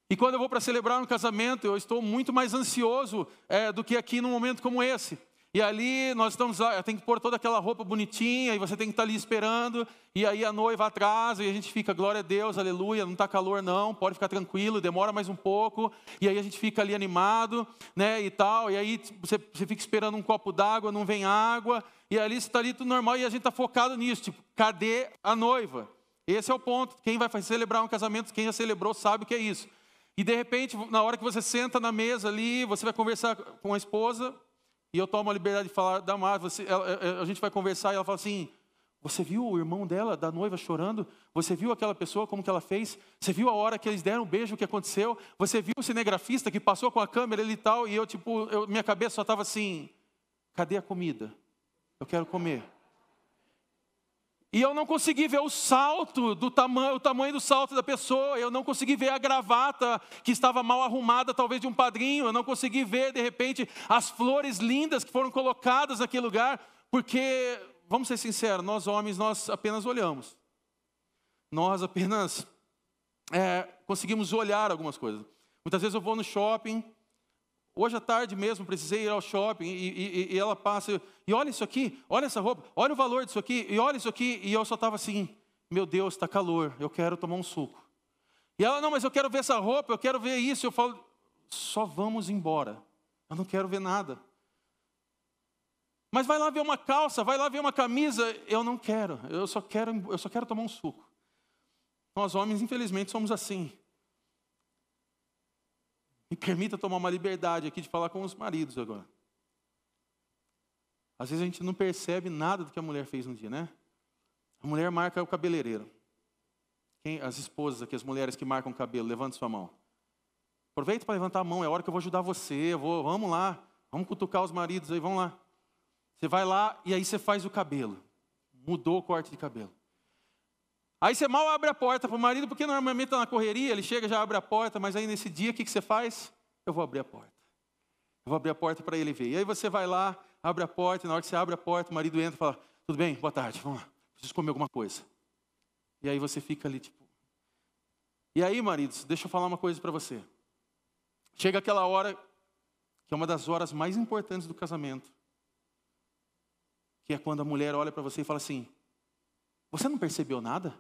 [0.10, 3.84] E quando eu vou para celebrar um casamento, eu estou muito mais ansioso é, do
[3.84, 5.16] que aqui num momento como esse.
[5.54, 8.94] E ali nós estamos tem que pôr toda aquela roupa bonitinha, e você tem que
[8.94, 9.86] estar ali esperando,
[10.16, 13.28] e aí a noiva atrasa, e a gente fica, glória a Deus, aleluia, não está
[13.28, 16.96] calor não, pode ficar tranquilo, demora mais um pouco, e aí a gente fica ali
[16.96, 21.26] animado, né, e tal, e aí você, você fica esperando um copo d'água, não vem
[21.26, 25.10] água, e ali está ali tudo normal, e a gente está focado nisso, tipo, cadê
[25.22, 25.90] a noiva?
[26.26, 29.36] Esse é o ponto, quem vai celebrar um casamento, quem já celebrou sabe o que
[29.36, 29.68] é isso.
[30.18, 33.74] E de repente, na hora que você senta na mesa ali, você vai conversar com
[33.74, 34.34] a esposa,
[34.94, 37.94] e eu tomo a liberdade de falar, da Mar, você, a, a gente vai conversar
[37.94, 38.50] e ela fala assim:
[39.02, 41.08] Você viu o irmão dela, da noiva, chorando?
[41.34, 42.98] Você viu aquela pessoa, como que ela fez?
[43.20, 45.18] Você viu a hora que eles deram um beijo, o que aconteceu?
[45.38, 47.88] Você viu o cinegrafista que passou com a câmera e tal?
[47.88, 49.90] E eu, tipo, eu, minha cabeça só estava assim:
[50.54, 51.34] Cadê a comida?
[52.00, 52.64] Eu quero comer.
[54.54, 58.38] E eu não consegui ver o salto do tamanho, o tamanho do salto da pessoa.
[58.38, 62.26] Eu não consegui ver a gravata que estava mal arrumada, talvez de um padrinho.
[62.26, 66.60] Eu não consegui ver de repente as flores lindas que foram colocadas naquele lugar,
[66.90, 70.38] porque vamos ser sinceros, nós homens nós apenas olhamos.
[71.50, 72.46] Nós apenas
[73.32, 75.26] é, conseguimos olhar algumas coisas.
[75.66, 76.84] Muitas vezes eu vou no shopping
[77.76, 81.50] Hoje à tarde mesmo precisei ir ao shopping e, e, e, ela passa e olha
[81.50, 84.52] isso aqui, olha essa roupa, olha o valor disso aqui e olha isso aqui e
[84.52, 85.30] eu só estava assim,
[85.70, 87.82] meu Deus, está calor, eu quero tomar um suco.
[88.60, 90.66] E ela não, mas eu quero ver essa roupa, eu quero ver isso.
[90.66, 91.04] Eu falo,
[91.50, 92.82] só vamos embora,
[93.30, 94.22] eu não quero ver nada.
[96.14, 99.48] Mas vai lá ver uma calça, vai lá ver uma camisa, eu não quero, eu
[99.48, 101.10] só quero, eu só quero tomar um suco.
[102.16, 103.72] Nós homens, infelizmente, somos assim.
[106.32, 109.06] Me permita tomar uma liberdade aqui de falar com os maridos agora.
[111.20, 113.68] Às vezes a gente não percebe nada do que a mulher fez no dia, né?
[114.62, 115.92] A mulher marca o cabeleireiro.
[117.04, 119.70] Quem, as esposas aqui, as mulheres que marcam o cabelo, levante sua mão.
[120.72, 122.76] Aproveita para levantar a mão, é hora que eu vou ajudar você.
[122.76, 125.38] Vou, vamos lá, vamos cutucar os maridos aí, vamos lá.
[126.18, 128.02] Você vai lá e aí você faz o cabelo.
[128.54, 129.74] Mudou o corte de cabelo.
[131.02, 133.82] Aí você mal abre a porta para o marido, porque normalmente está na correria, ele
[133.82, 136.32] chega, já abre a porta, mas aí nesse dia o que, que você faz?
[136.64, 137.34] Eu vou abrir a porta.
[138.24, 139.30] Eu vou abrir a porta para ele ver.
[139.30, 141.58] E aí você vai lá, abre a porta, e na hora que você abre a
[141.58, 144.70] porta, o marido entra e fala: Tudo bem, boa tarde, vamos lá, preciso comer alguma
[144.70, 145.02] coisa.
[146.04, 147.04] E aí você fica ali, tipo.
[148.36, 150.24] E aí, maridos, deixa eu falar uma coisa para você.
[151.34, 152.14] Chega aquela hora,
[153.08, 155.12] que é uma das horas mais importantes do casamento,
[157.06, 158.68] que é quando a mulher olha para você e fala assim:
[159.72, 160.80] Você não percebeu nada?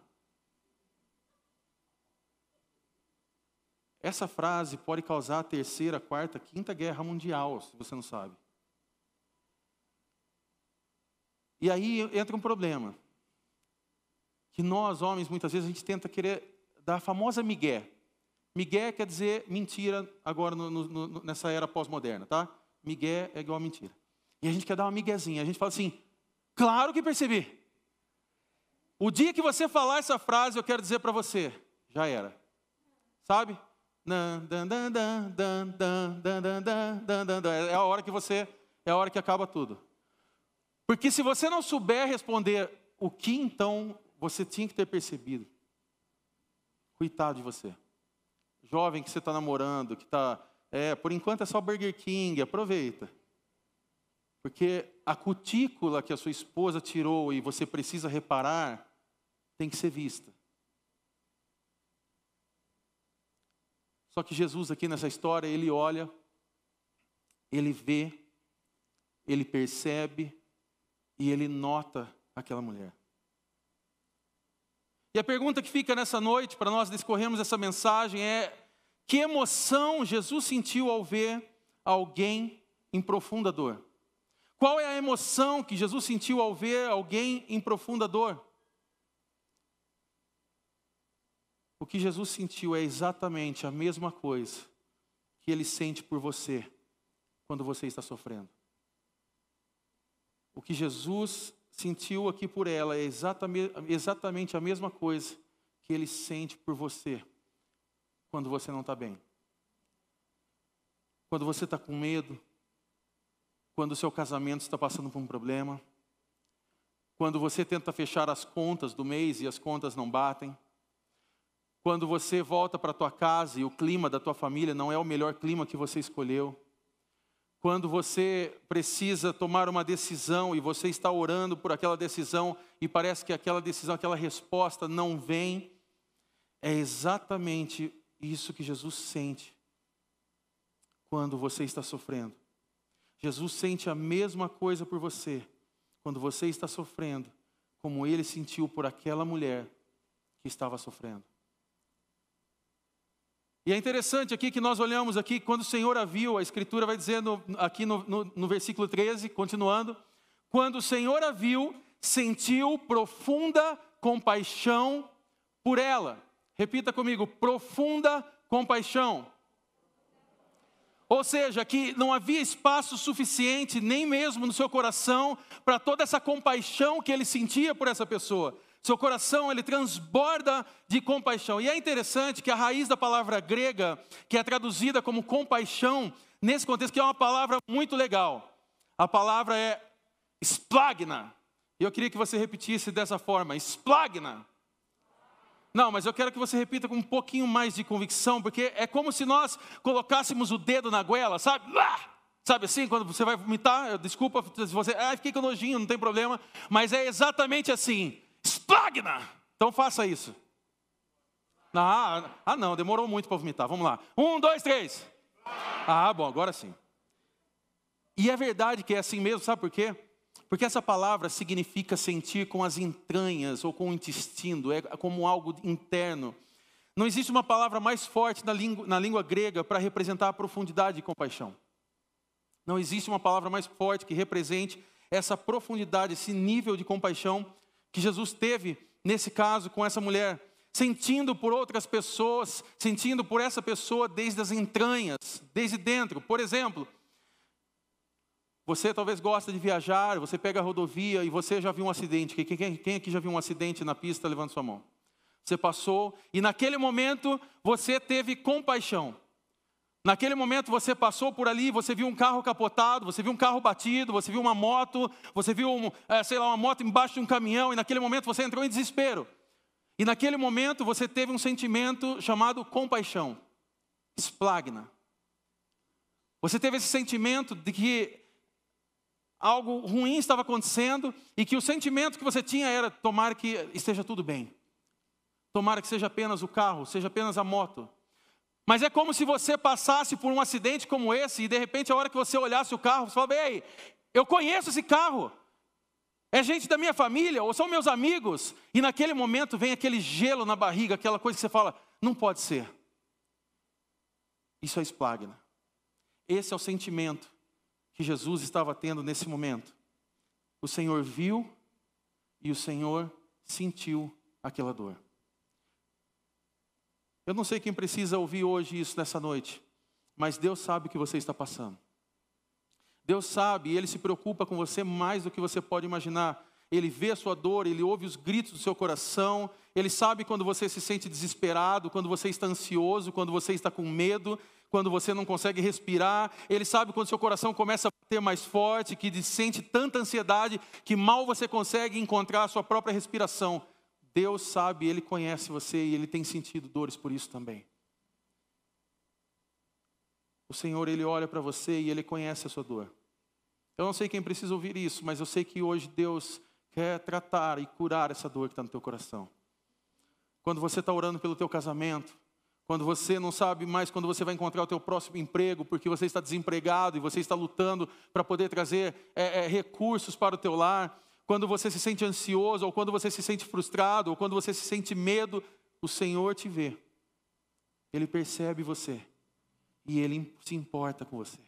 [4.03, 8.35] Essa frase pode causar a terceira, quarta, quinta guerra mundial, se você não sabe.
[11.59, 12.95] E aí entra um problema.
[14.53, 16.43] Que nós, homens, muitas vezes a gente tenta querer
[16.83, 17.87] dar a famosa migué.
[18.55, 22.49] Migué quer dizer mentira agora no, no, nessa era pós-moderna, tá?
[22.83, 23.93] Migué é igual a mentira.
[24.41, 25.43] E a gente quer dar uma miguezinha.
[25.43, 25.97] A gente fala assim,
[26.55, 27.59] claro que percebi.
[28.97, 31.53] O dia que você falar essa frase, eu quero dizer para você,
[31.89, 32.35] já era.
[33.23, 33.57] Sabe?
[37.69, 38.47] É a hora que você,
[38.85, 39.79] é a hora que acaba tudo.
[40.87, 45.47] Porque se você não souber responder o que então você tinha que ter percebido,
[46.95, 47.75] coitado de você.
[48.63, 50.39] Jovem que você está namorando, que está,
[50.71, 53.11] é, por enquanto é só Burger King, aproveita.
[54.43, 58.91] Porque a cutícula que a sua esposa tirou e você precisa reparar,
[59.57, 60.31] tem que ser vista.
[64.11, 66.09] Só que Jesus, aqui nessa história, ele olha,
[67.51, 68.13] ele vê,
[69.25, 70.37] ele percebe
[71.17, 72.93] e ele nota aquela mulher.
[75.13, 78.53] E a pergunta que fica nessa noite, para nós discorrermos essa mensagem, é:
[79.07, 81.45] que emoção Jesus sentiu ao ver
[81.83, 83.83] alguém em profunda dor?
[84.57, 88.41] Qual é a emoção que Jesus sentiu ao ver alguém em profunda dor?
[91.81, 94.61] O que Jesus sentiu é exatamente a mesma coisa
[95.41, 96.71] que ele sente por você
[97.47, 98.47] quando você está sofrendo.
[100.53, 105.35] O que Jesus sentiu aqui por ela é exatamente a mesma coisa
[105.81, 107.25] que ele sente por você
[108.29, 109.19] quando você não está bem.
[111.31, 112.39] Quando você está com medo,
[113.75, 115.81] quando o seu casamento está passando por um problema,
[117.17, 120.55] quando você tenta fechar as contas do mês e as contas não batem,
[121.83, 124.97] quando você volta para a tua casa e o clima da tua família não é
[124.97, 126.59] o melhor clima que você escolheu.
[127.59, 133.23] Quando você precisa tomar uma decisão e você está orando por aquela decisão e parece
[133.23, 135.71] que aquela decisão, aquela resposta não vem,
[136.61, 139.55] é exatamente isso que Jesus sente
[141.09, 142.35] quando você está sofrendo.
[143.17, 145.47] Jesus sente a mesma coisa por você
[146.03, 147.31] quando você está sofrendo,
[147.79, 149.67] como ele sentiu por aquela mulher
[150.41, 151.23] que estava sofrendo.
[153.63, 156.85] E é interessante aqui que nós olhamos aqui, quando o Senhor a viu, a Escritura
[156.85, 159.95] vai dizendo aqui no, no, no versículo 13, continuando,
[160.49, 165.07] quando o Senhor a viu, sentiu profunda compaixão
[165.63, 166.21] por ela.
[166.57, 169.27] Repita comigo, profunda compaixão.
[171.07, 176.19] Ou seja, que não havia espaço suficiente, nem mesmo no seu coração, para toda essa
[176.19, 178.57] compaixão que ele sentia por essa pessoa.
[178.83, 181.61] Seu coração ele transborda de compaixão.
[181.61, 186.65] E é interessante que a raiz da palavra grega, que é traduzida como compaixão, nesse
[186.65, 188.57] contexto que é uma palavra muito legal.
[188.97, 189.81] A palavra é
[190.41, 191.33] splagna.
[191.79, 194.45] E eu queria que você repetisse dessa forma, splagna.
[195.73, 198.85] Não, mas eu quero que você repita com um pouquinho mais de convicção, porque é
[198.85, 201.65] como se nós colocássemos o dedo na goela, sabe?
[202.43, 205.97] Sabe assim, quando você vai vomitar, desculpa se você, ah, fiquei com nojinho, não tem
[205.97, 206.39] problema,
[206.69, 208.21] mas é exatamente assim.
[208.71, 209.29] Splagna!
[209.57, 210.33] Então faça isso.
[211.73, 213.67] Ah, ah não, demorou muito para vomitar.
[213.67, 213.99] Vamos lá.
[214.17, 215.05] Um, dois, três.
[215.87, 216.73] Ah, bom, agora sim.
[218.17, 219.95] E é verdade que é assim mesmo, sabe por quê?
[220.49, 225.55] Porque essa palavra significa sentir com as entranhas ou com o intestino, é como algo
[225.63, 226.35] interno.
[226.95, 230.97] Não existe uma palavra mais forte na língua, na língua grega para representar a profundidade
[230.97, 231.55] de compaixão.
[232.65, 237.45] Não existe uma palavra mais forte que represente essa profundidade, esse nível de compaixão
[237.91, 240.39] que Jesus teve nesse caso com essa mulher,
[240.73, 246.21] sentindo por outras pessoas, sentindo por essa pessoa desde as entranhas, desde dentro.
[246.21, 246.87] Por exemplo,
[248.65, 252.35] você talvez gosta de viajar, você pega a rodovia e você já viu um acidente.
[252.45, 254.27] Quem, quem aqui já viu um acidente na pista?
[254.27, 254.83] Levanta sua mão.
[255.43, 259.15] Você passou e naquele momento você teve compaixão.
[260.03, 263.61] Naquele momento você passou por ali, você viu um carro capotado, você viu um carro
[263.61, 267.19] batido, você viu uma moto, você viu, um, é, sei lá, uma moto embaixo de
[267.19, 269.27] um caminhão, e naquele momento você entrou em desespero.
[269.99, 273.37] E naquele momento você teve um sentimento chamado compaixão,
[274.17, 274.89] esplagna.
[276.41, 278.19] Você teve esse sentimento de que
[279.39, 284.03] algo ruim estava acontecendo e que o sentimento que você tinha era tomar que esteja
[284.03, 284.51] tudo bem.
[285.53, 287.87] Tomara que seja apenas o carro, seja apenas a moto.
[288.71, 291.95] Mas é como se você passasse por um acidente como esse e de repente a
[291.97, 293.61] hora que você olhasse o carro, você fala: "Ei,
[294.13, 295.29] eu conheço esse carro.
[296.31, 298.55] É gente da minha família ou são meus amigos".
[298.73, 302.39] E naquele momento vem aquele gelo na barriga, aquela coisa que você fala: "Não pode
[302.39, 302.65] ser".
[304.61, 305.37] Isso é esplagna.
[306.25, 307.29] Esse é o sentimento
[307.93, 309.75] que Jesus estava tendo nesse momento.
[310.61, 311.45] O Senhor viu
[312.41, 313.11] e o Senhor
[313.43, 314.95] sentiu aquela dor.
[317.25, 319.61] Eu não sei quem precisa ouvir hoje isso nessa noite,
[320.15, 321.77] mas Deus sabe o que você está passando.
[323.03, 326.45] Deus sabe Ele se preocupa com você mais do que você pode imaginar.
[326.71, 330.45] Ele vê a sua dor, ele ouve os gritos do seu coração, ele sabe quando
[330.45, 335.13] você se sente desesperado, quando você está ansioso, quando você está com medo, quando você
[335.13, 336.31] não consegue respirar.
[336.49, 340.95] Ele sabe quando seu coração começa a bater mais forte, que sente tanta ansiedade que
[340.95, 343.61] mal você consegue encontrar a sua própria respiração.
[344.13, 347.65] Deus sabe, ele conhece você e ele tem sentido dores por isso também.
[350.49, 352.93] O Senhor, ele olha para você e ele conhece a sua dor.
[353.77, 357.57] Eu não sei quem precisa ouvir isso, mas eu sei que hoje Deus quer tratar
[357.57, 359.29] e curar essa dor que está no teu coração.
[360.43, 362.17] Quando você está orando pelo teu casamento,
[362.67, 366.05] quando você não sabe mais quando você vai encontrar o teu próximo emprego, porque você
[366.05, 370.55] está desempregado e você está lutando para poder trazer é, é, recursos para o teu
[370.55, 370.97] lar,
[371.31, 374.65] quando você se sente ansioso, ou quando você se sente frustrado, ou quando você se
[374.65, 375.41] sente medo,
[375.81, 376.77] o Senhor te vê.
[377.93, 378.99] Ele percebe você
[379.85, 381.39] e ele se importa com você.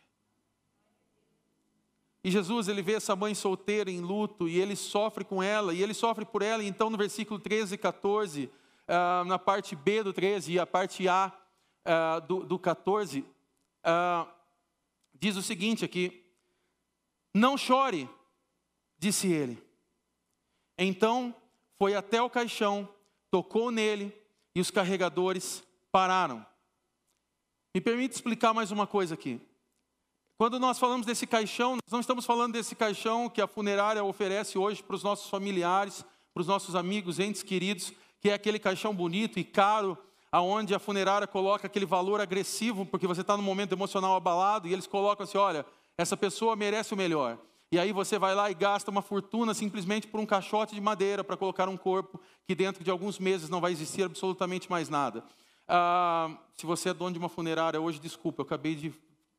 [2.23, 5.83] E Jesus, ele vê essa mãe solteira em luto e ele sofre com ela, e
[5.83, 10.13] ele sofre por ela, então no versículo 13 e 14, uh, na parte B do
[10.13, 11.29] 13 e a parte A
[11.85, 13.25] uh, do, do 14, uh,
[13.83, 14.33] ah,
[15.13, 16.25] diz o seguinte aqui:
[17.33, 18.09] Não chore,
[18.97, 19.61] disse ele.
[20.77, 21.35] Então
[21.77, 22.87] foi até o caixão,
[23.29, 24.13] tocou nele
[24.55, 26.45] e os carregadores pararam.
[27.73, 29.41] Me permite explicar mais uma coisa aqui.
[30.37, 34.57] Quando nós falamos desse caixão, nós não estamos falando desse caixão que a funerária oferece
[34.57, 38.93] hoje para os nossos familiares, para os nossos amigos, entes queridos, que é aquele caixão
[38.93, 39.97] bonito e caro,
[40.31, 44.73] aonde a funerária coloca aquele valor agressivo, porque você está num momento emocional abalado, e
[44.73, 45.65] eles colocam assim: olha,
[45.97, 47.37] essa pessoa merece o melhor.
[47.73, 51.23] E aí você vai lá e gasta uma fortuna simplesmente por um caixote de madeira
[51.23, 55.23] para colocar um corpo que dentro de alguns meses não vai existir absolutamente mais nada.
[55.67, 58.93] Ah, se você é dono de uma funerária hoje, desculpa, eu acabei de,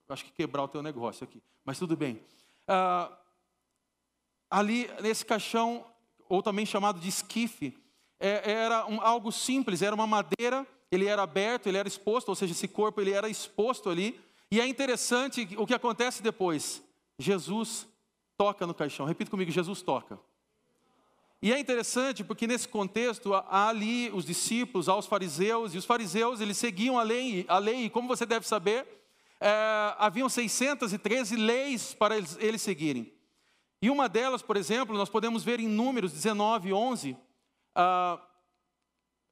[0.09, 2.21] acho que quebrar o teu negócio aqui, mas tudo bem.
[2.67, 3.09] Ah,
[4.51, 5.87] ali nesse caixão,
[6.29, 7.73] ou também chamado de esquife,
[8.19, 12.35] é, era um, algo simples, era uma madeira, ele era aberto, ele era exposto, ou
[12.35, 14.21] seja, esse corpo ele era exposto ali.
[14.51, 16.83] E é interessante o que acontece depois.
[17.17, 17.94] Jesus
[18.45, 19.07] toca no caixão.
[19.07, 20.21] Repita comigo, Jesus toca.
[21.41, 25.87] E é interessante porque nesse contexto há ali os discípulos, há os fariseus, e os
[25.87, 28.87] fariseus eles seguiam a lei, a lei e como você deve saber,
[29.41, 33.11] é, haviam 613 leis para eles, eles seguirem.
[33.81, 37.17] E uma delas, por exemplo, nós podemos ver em Números 19, 11.
[37.75, 38.21] Ah,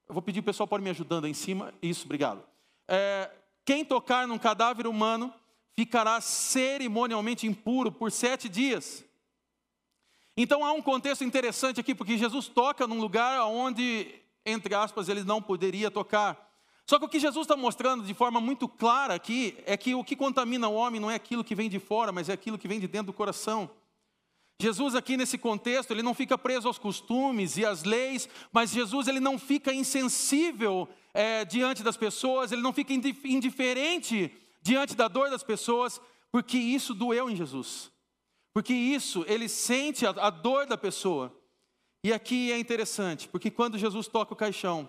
[0.09, 1.75] eu vou pedir o pessoal para me ajudando aí em cima.
[1.83, 2.43] Isso, obrigado.
[2.89, 3.31] É,
[3.63, 5.33] quem tocar num cadáver humano
[5.75, 9.05] ficará cerimonialmente impuro por sete dias.
[10.37, 15.25] Então há um contexto interessante aqui, porque Jesus toca num lugar onde, entre aspas, ele
[15.25, 16.51] não poderia tocar.
[16.87, 20.03] Só que o que Jesus está mostrando de forma muito clara aqui é que o
[20.03, 22.67] que contamina o homem não é aquilo que vem de fora, mas é aquilo que
[22.67, 23.71] vem de dentro do coração.
[24.61, 29.09] Jesus aqui nesse contexto, ele não fica preso aos costumes e às leis, mas Jesus
[29.09, 34.31] ele não fica insensível é, diante das pessoas, ele não fica indiferente
[34.63, 37.93] diante da dor das pessoas, porque isso doeu em Jesus.
[38.55, 41.37] Porque isso, ele sente a, a dor da pessoa.
[42.05, 44.89] E aqui é interessante, porque quando Jesus toca o caixão,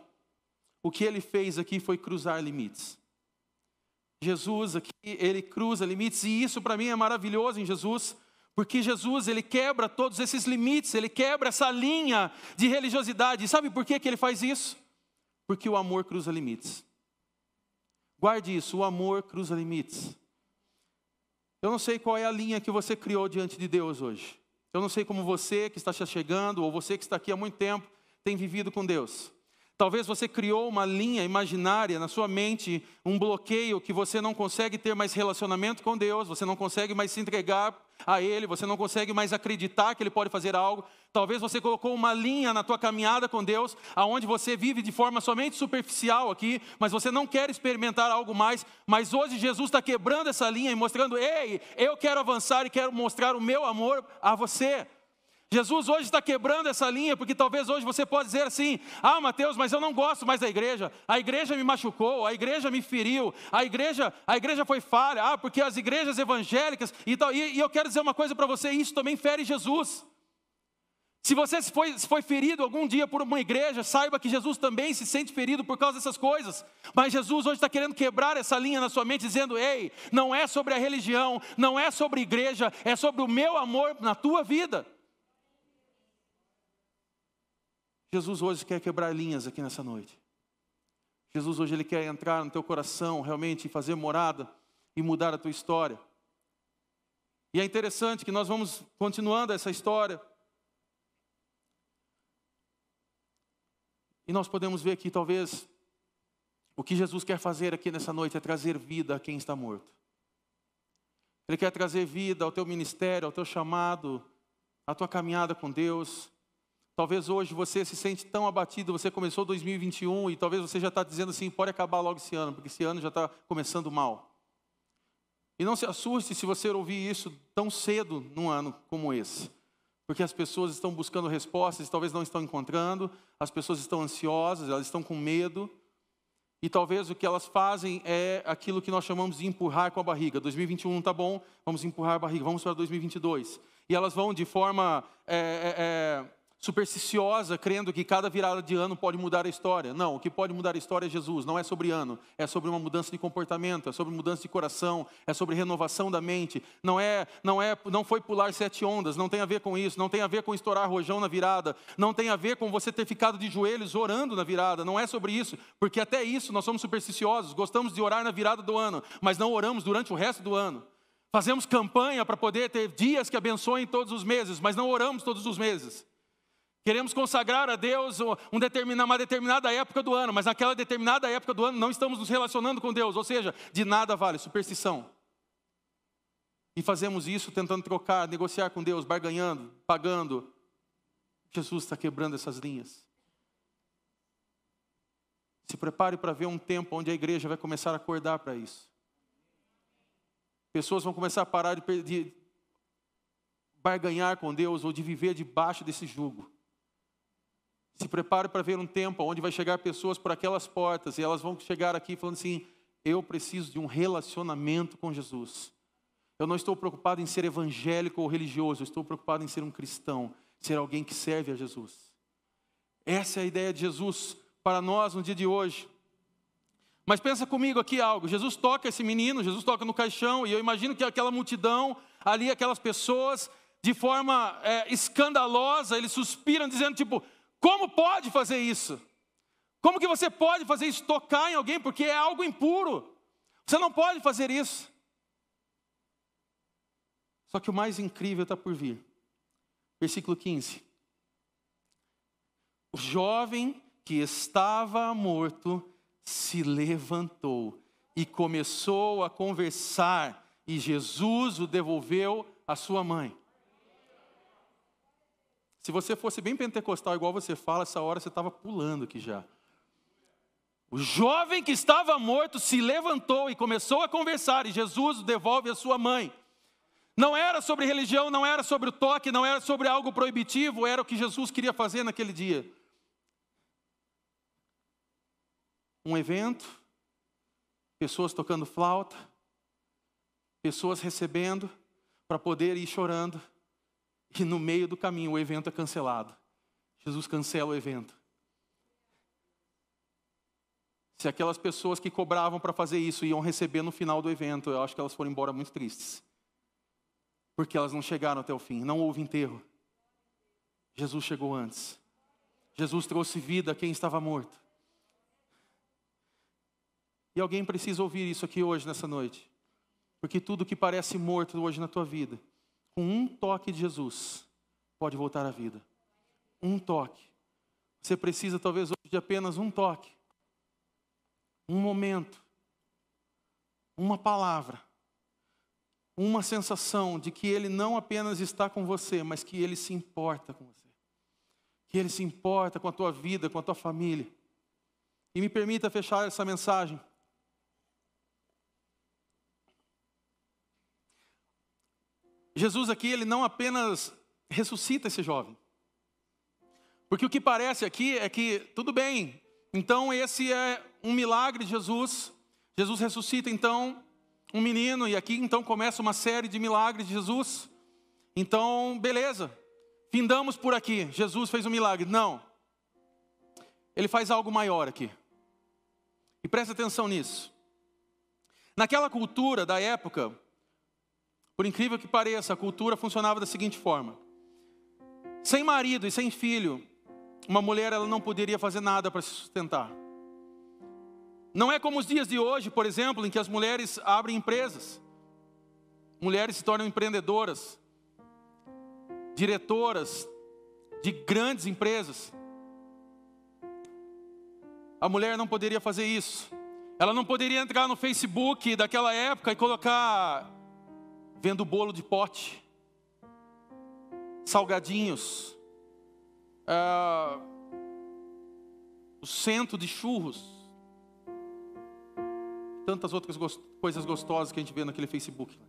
[0.82, 2.98] o que ele fez aqui foi cruzar limites.
[4.24, 8.16] Jesus aqui, ele cruza limites, e isso para mim é maravilhoso em Jesus,
[8.56, 13.44] porque Jesus, ele quebra todos esses limites, ele quebra essa linha de religiosidade.
[13.44, 14.78] E sabe por que, que ele faz isso?
[15.48, 16.86] Porque o amor cruza limites.
[18.24, 20.16] Guarde isso, o amor cruza limites.
[21.62, 24.40] Eu não sei qual é a linha que você criou diante de Deus hoje.
[24.74, 27.58] Eu não sei como você que está chegando, ou você que está aqui há muito
[27.58, 27.86] tempo,
[28.24, 29.30] tem vivido com Deus.
[29.78, 34.78] Talvez você criou uma linha imaginária na sua mente, um bloqueio que você não consegue
[34.78, 38.78] ter mais relacionamento com Deus, você não consegue mais se entregar a Ele, você não
[38.78, 40.86] consegue mais acreditar que Ele pode fazer algo.
[41.13, 45.21] Talvez você colocou uma linha na tua caminhada com Deus, aonde você vive de forma
[45.21, 48.65] somente superficial aqui, mas você não quer experimentar algo mais.
[48.88, 52.91] Mas hoje Jesus está quebrando essa linha e mostrando: ei, eu quero avançar e quero
[52.91, 54.88] mostrar o meu amor a você.
[55.52, 59.56] Jesus hoje está quebrando essa linha, porque talvez hoje você pode dizer assim: ah, Mateus,
[59.56, 63.32] mas eu não gosto mais da igreja, a igreja me machucou, a igreja me feriu,
[63.51, 67.32] a igreja, a igreja foi falha, ah, porque as igrejas evangélicas e tal.
[67.32, 70.11] E, e eu quero dizer uma coisa para você: isso também fere Jesus.
[71.24, 75.05] Se você foi, foi ferido algum dia por uma igreja, saiba que Jesus também se
[75.05, 76.65] sente ferido por causa dessas coisas.
[76.93, 80.45] Mas Jesus hoje está querendo quebrar essa linha na sua mente, dizendo: ei, não é
[80.47, 84.43] sobre a religião, não é sobre a igreja, é sobre o meu amor na tua
[84.43, 84.86] vida.
[88.13, 90.19] Jesus hoje quer quebrar linhas aqui nessa noite.
[91.34, 94.47] Jesus hoje ele quer entrar no teu coração realmente fazer morada
[94.93, 95.97] e mudar a tua história.
[97.53, 100.19] E é interessante que nós vamos continuando essa história.
[104.28, 105.67] E nós podemos ver aqui, talvez,
[106.76, 109.91] o que Jesus quer fazer aqui nessa noite é trazer vida a quem está morto.
[111.47, 114.24] Ele quer trazer vida ao teu ministério, ao teu chamado,
[114.88, 116.32] à tua caminhada com Deus.
[116.95, 121.03] Talvez hoje você se sente tão abatido, você começou 2021 e talvez você já está
[121.03, 124.32] dizendo assim, pode acabar logo esse ano, porque esse ano já está começando mal.
[125.59, 129.51] E não se assuste se você ouvir isso tão cedo num ano como esse.
[130.14, 133.09] Porque as pessoas estão buscando respostas, talvez não estão encontrando,
[133.39, 135.68] as pessoas estão ansiosas, elas estão com medo.
[136.61, 140.03] E talvez o que elas fazem é aquilo que nós chamamos de empurrar com a
[140.03, 140.39] barriga.
[140.39, 143.59] 2021 está bom, vamos empurrar a barriga, vamos para 2022.
[143.89, 146.26] E elas vão de forma é, é
[146.64, 149.93] supersticiosa, crendo que cada virada de ano pode mudar a história.
[149.93, 152.70] Não, o que pode mudar a história é Jesus, não é sobre ano, é sobre
[152.70, 156.64] uma mudança de comportamento, é sobre mudança de coração, é sobre renovação da mente.
[156.82, 159.99] Não é, não é, não foi pular sete ondas, não tem a ver com isso,
[159.99, 162.93] não tem a ver com estourar rojão na virada, não tem a ver com você
[162.93, 166.64] ter ficado de joelhos orando na virada, não é sobre isso, porque até isso nós
[166.64, 170.41] somos supersticiosos, gostamos de orar na virada do ano, mas não oramos durante o resto
[170.41, 170.82] do ano.
[171.30, 175.45] Fazemos campanha para poder ter dias que abençoem todos os meses, mas não oramos todos
[175.45, 176.05] os meses.
[176.84, 178.20] Queremos consagrar a Deus
[178.52, 182.20] um determinada, uma determinada época do ano, mas naquela determinada época do ano não estamos
[182.20, 185.10] nos relacionando com Deus, ou seja, de nada vale, superstição.
[186.76, 190.54] E fazemos isso tentando trocar, negociar com Deus, barganhando, pagando.
[191.52, 193.08] Jesus está quebrando essas linhas.
[195.70, 198.92] Se prepare para ver um tempo onde a igreja vai começar a acordar para isso.
[200.74, 202.34] Pessoas vão começar a parar de, de
[203.78, 206.53] barganhar com Deus ou de viver debaixo desse jugo.
[207.96, 211.41] Se prepare para ver um tempo onde vai chegar pessoas por aquelas portas e elas
[211.41, 212.66] vão chegar aqui falando assim:
[213.06, 215.72] eu preciso de um relacionamento com Jesus.
[216.39, 219.72] Eu não estou preocupado em ser evangélico ou religioso, eu estou preocupado em ser um
[219.72, 222.12] cristão, ser alguém que serve a Jesus.
[223.06, 225.88] Essa é a ideia de Jesus para nós no dia de hoje.
[227.06, 230.60] Mas pensa comigo aqui algo: Jesus toca esse menino, Jesus toca no caixão, e eu
[230.60, 233.50] imagino que aquela multidão ali, aquelas pessoas,
[233.82, 237.22] de forma é, escandalosa, eles suspiram, dizendo: tipo,
[237.64, 239.01] como pode fazer isso?
[239.82, 243.16] Como que você pode fazer isso, tocar em alguém, porque é algo impuro?
[243.66, 244.91] Você não pode fazer isso.
[247.47, 249.01] Só que o mais incrível está por vir.
[249.97, 250.84] Versículo 15.
[252.91, 255.82] O jovem que estava morto
[256.26, 257.82] se levantou
[258.14, 263.34] e começou a conversar, e Jesus o devolveu à sua mãe.
[265.84, 269.44] Se você fosse bem pentecostal, igual você fala, essa hora você estava pulando aqui já.
[270.90, 275.76] O jovem que estava morto se levantou e começou a conversar, e Jesus devolve à
[275.76, 276.34] sua mãe.
[277.18, 281.02] Não era sobre religião, não era sobre o toque, não era sobre algo proibitivo, era
[281.02, 282.66] o que Jesus queria fazer naquele dia.
[286.06, 286.66] Um evento,
[288.00, 289.18] pessoas tocando flauta,
[290.62, 291.70] pessoas recebendo
[292.26, 293.42] para poder ir chorando
[294.42, 296.36] e no meio do caminho o evento é cancelado.
[297.00, 298.18] Jesus cancela o evento.
[301.18, 304.82] Se aquelas pessoas que cobravam para fazer isso iam receber no final do evento, eu
[304.82, 306.24] acho que elas foram embora muito tristes.
[307.56, 309.62] Porque elas não chegaram até o fim, não houve enterro.
[310.96, 312.00] Jesus chegou antes.
[312.76, 314.60] Jesus trouxe vida a quem estava morto.
[317.36, 319.50] E alguém precisa ouvir isso aqui hoje, nessa noite.
[320.20, 322.40] Porque tudo que parece morto hoje na tua vida,
[322.96, 324.46] com um toque de Jesus,
[325.00, 325.82] pode voltar à vida.
[326.62, 327.22] Um toque.
[328.02, 330.12] Você precisa, talvez, hoje de apenas um toque,
[331.68, 332.44] um momento,
[333.98, 334.82] uma palavra,
[336.16, 340.54] uma sensação de que Ele não apenas está com você, mas que Ele se importa
[340.54, 340.88] com você.
[341.89, 344.28] Que Ele se importa com a tua vida, com a tua família.
[345.34, 347.00] E me permita fechar essa mensagem
[352.56, 354.14] Jesus aqui, ele não apenas
[354.49, 355.58] ressuscita esse jovem.
[357.10, 359.41] Porque o que parece aqui é que, tudo bem,
[359.74, 362.32] então esse é um milagre de Jesus.
[362.78, 364.04] Jesus ressuscita então
[364.54, 367.70] um menino, e aqui então começa uma série de milagres de Jesus.
[368.36, 369.56] Então, beleza,
[370.12, 371.08] findamos por aqui.
[371.12, 372.06] Jesus fez um milagre.
[372.06, 372.41] Não.
[373.95, 375.10] Ele faz algo maior aqui.
[376.43, 377.54] E preste atenção nisso.
[378.76, 380.38] Naquela cultura da época,
[381.56, 384.18] por incrível que pareça, a cultura funcionava da seguinte forma:
[385.43, 386.82] sem marido e sem filho,
[387.47, 389.91] uma mulher ela não poderia fazer nada para se sustentar.
[391.54, 394.99] Não é como os dias de hoje, por exemplo, em que as mulheres abrem empresas.
[396.20, 397.80] Mulheres se tornam empreendedoras,
[399.36, 400.28] diretoras
[401.04, 402.32] de grandes empresas.
[405.04, 406.49] a mulher não poderia fazer isso.
[406.97, 410.49] Ela não poderia entrar no Facebook daquela época e colocar
[411.44, 412.64] vendo bolo de pote,
[414.46, 415.54] salgadinhos,
[416.66, 417.38] uh,
[419.22, 420.41] o centro de churros,
[422.86, 423.38] tantas outras
[423.82, 425.60] coisas gostosas que a gente vê naquele Facebook.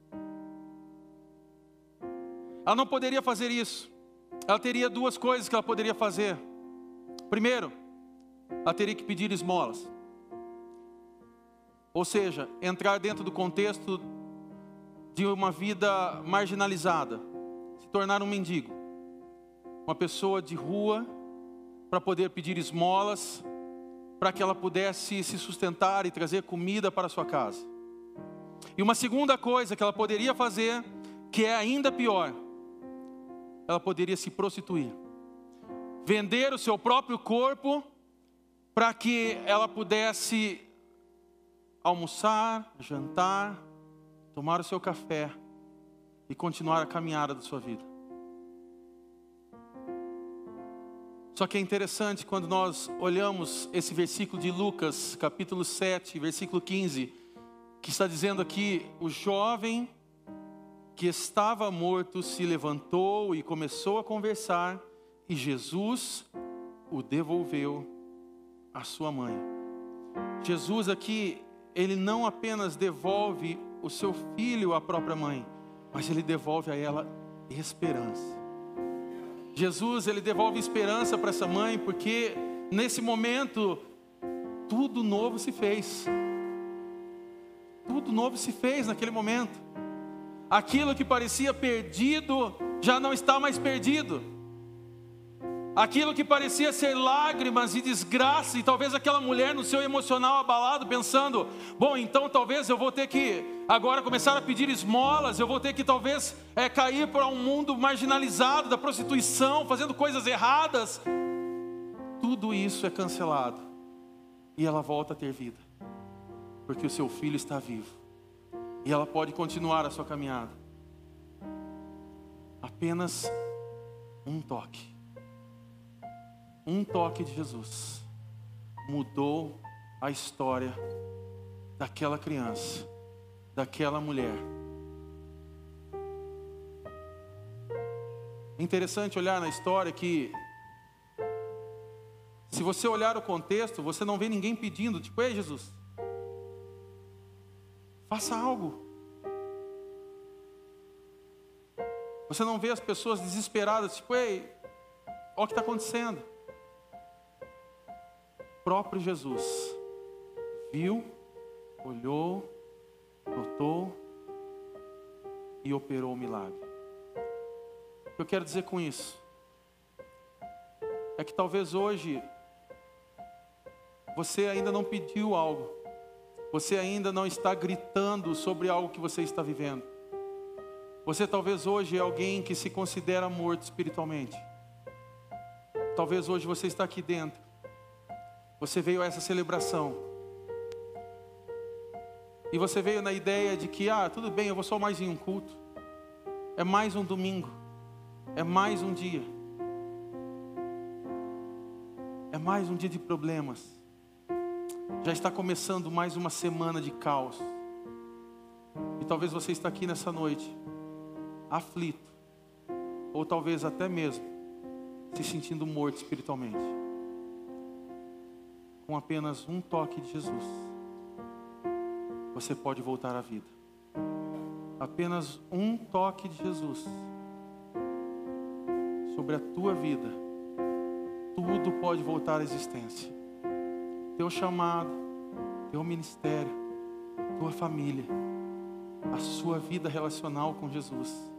[2.64, 3.90] Ela não poderia fazer isso.
[4.46, 6.38] Ela teria duas coisas que ela poderia fazer.
[7.28, 7.72] Primeiro,
[8.48, 9.90] ela teria que pedir esmolas.
[11.92, 14.13] Ou seja, entrar dentro do contexto
[15.14, 17.20] de uma vida marginalizada,
[17.80, 18.72] se tornar um mendigo,
[19.86, 21.06] uma pessoa de rua,
[21.88, 23.44] para poder pedir esmolas,
[24.18, 27.64] para que ela pudesse se sustentar e trazer comida para sua casa.
[28.76, 30.84] E uma segunda coisa que ela poderia fazer,
[31.30, 32.34] que é ainda pior,
[33.68, 34.92] ela poderia se prostituir,
[36.04, 37.84] vender o seu próprio corpo
[38.74, 40.60] para que ela pudesse
[41.84, 43.63] almoçar, jantar,
[44.34, 45.30] tomar o seu café
[46.28, 47.84] e continuar a caminhada da sua vida.
[51.36, 57.12] Só que é interessante quando nós olhamos esse versículo de Lucas, capítulo 7, versículo 15,
[57.80, 59.88] que está dizendo aqui: o jovem
[60.96, 64.80] que estava morto se levantou e começou a conversar,
[65.28, 66.24] e Jesus
[66.90, 67.86] o devolveu
[68.72, 69.34] à sua mãe.
[70.42, 71.40] Jesus aqui,
[71.74, 75.46] ele não apenas devolve o seu filho à própria mãe,
[75.92, 77.06] mas ele devolve a ela
[77.50, 78.42] esperança.
[79.54, 82.34] Jesus, ele devolve esperança para essa mãe, porque
[82.72, 83.78] nesse momento
[84.70, 86.06] tudo novo se fez.
[87.86, 89.60] Tudo novo se fez naquele momento.
[90.48, 94.22] Aquilo que parecia perdido já não está mais perdido.
[95.76, 100.86] Aquilo que parecia ser lágrimas e desgraça, e talvez aquela mulher no seu emocional abalado,
[100.86, 105.58] pensando: bom, então talvez eu vou ter que agora começar a pedir esmolas, eu vou
[105.58, 111.00] ter que talvez é, cair para um mundo marginalizado da prostituição, fazendo coisas erradas.
[112.20, 113.60] Tudo isso é cancelado,
[114.56, 115.58] e ela volta a ter vida,
[116.68, 117.90] porque o seu filho está vivo,
[118.84, 120.52] e ela pode continuar a sua caminhada.
[122.62, 123.28] Apenas
[124.24, 124.93] um toque
[126.66, 128.02] um toque de Jesus
[128.88, 129.60] mudou
[130.00, 130.74] a história
[131.76, 132.88] daquela criança,
[133.54, 134.34] daquela mulher.
[138.58, 140.32] É interessante olhar na história que,
[142.50, 145.74] se você olhar o contexto, você não vê ninguém pedindo, tipo, ei Jesus,
[148.08, 148.82] faça algo.
[152.28, 154.50] Você não vê as pessoas desesperadas, tipo, ei,
[155.36, 156.33] olha o que está acontecendo
[158.64, 159.76] próprio Jesus
[160.72, 161.04] viu,
[161.84, 162.50] olhou,
[163.26, 163.94] notou
[165.62, 166.58] e operou o milagre.
[168.06, 169.22] O que eu quero dizer com isso?
[171.18, 172.22] É que talvez hoje
[174.16, 175.70] você ainda não pediu algo,
[176.50, 179.82] você ainda não está gritando sobre algo que você está vivendo.
[181.04, 184.36] Você talvez hoje é alguém que se considera morto espiritualmente.
[185.94, 187.43] Talvez hoje você está aqui dentro
[188.60, 189.94] você veio a essa celebração.
[192.52, 195.08] E você veio na ideia de que, ah, tudo bem, eu vou só mais em
[195.08, 195.56] um culto.
[196.56, 197.48] É mais um domingo.
[198.36, 199.22] É mais um dia.
[202.30, 203.64] É mais um dia de problemas.
[205.02, 207.40] Já está começando mais uma semana de caos.
[209.00, 210.56] E talvez você está aqui nessa noite,
[211.50, 212.12] aflito,
[213.12, 214.24] ou talvez até mesmo
[215.12, 216.83] se sentindo morto espiritualmente
[218.86, 220.44] com apenas um toque de Jesus,
[222.34, 223.46] você pode voltar à vida.
[224.78, 226.84] Apenas um toque de Jesus
[229.14, 230.08] sobre a tua vida,
[231.36, 233.10] tudo pode voltar à existência.
[234.16, 234.90] Teu chamado,
[235.70, 236.52] teu ministério,
[237.38, 238.04] tua família,
[239.12, 241.32] a sua vida relacional com Jesus,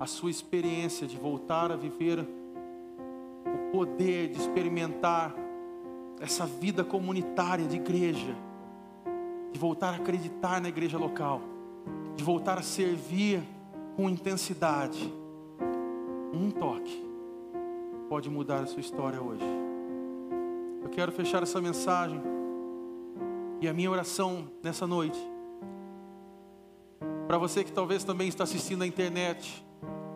[0.00, 2.20] a sua experiência de voltar a viver
[3.46, 5.45] o poder de experimentar
[6.20, 8.34] essa vida comunitária de igreja,
[9.52, 11.40] de voltar a acreditar na igreja local,
[12.14, 13.42] de voltar a servir
[13.96, 15.12] com intensidade.
[16.32, 17.04] Um toque
[18.08, 19.44] pode mudar a sua história hoje.
[20.82, 22.20] Eu quero fechar essa mensagem
[23.60, 25.18] e a minha oração nessa noite.
[27.26, 29.64] Para você que talvez também está assistindo na internet,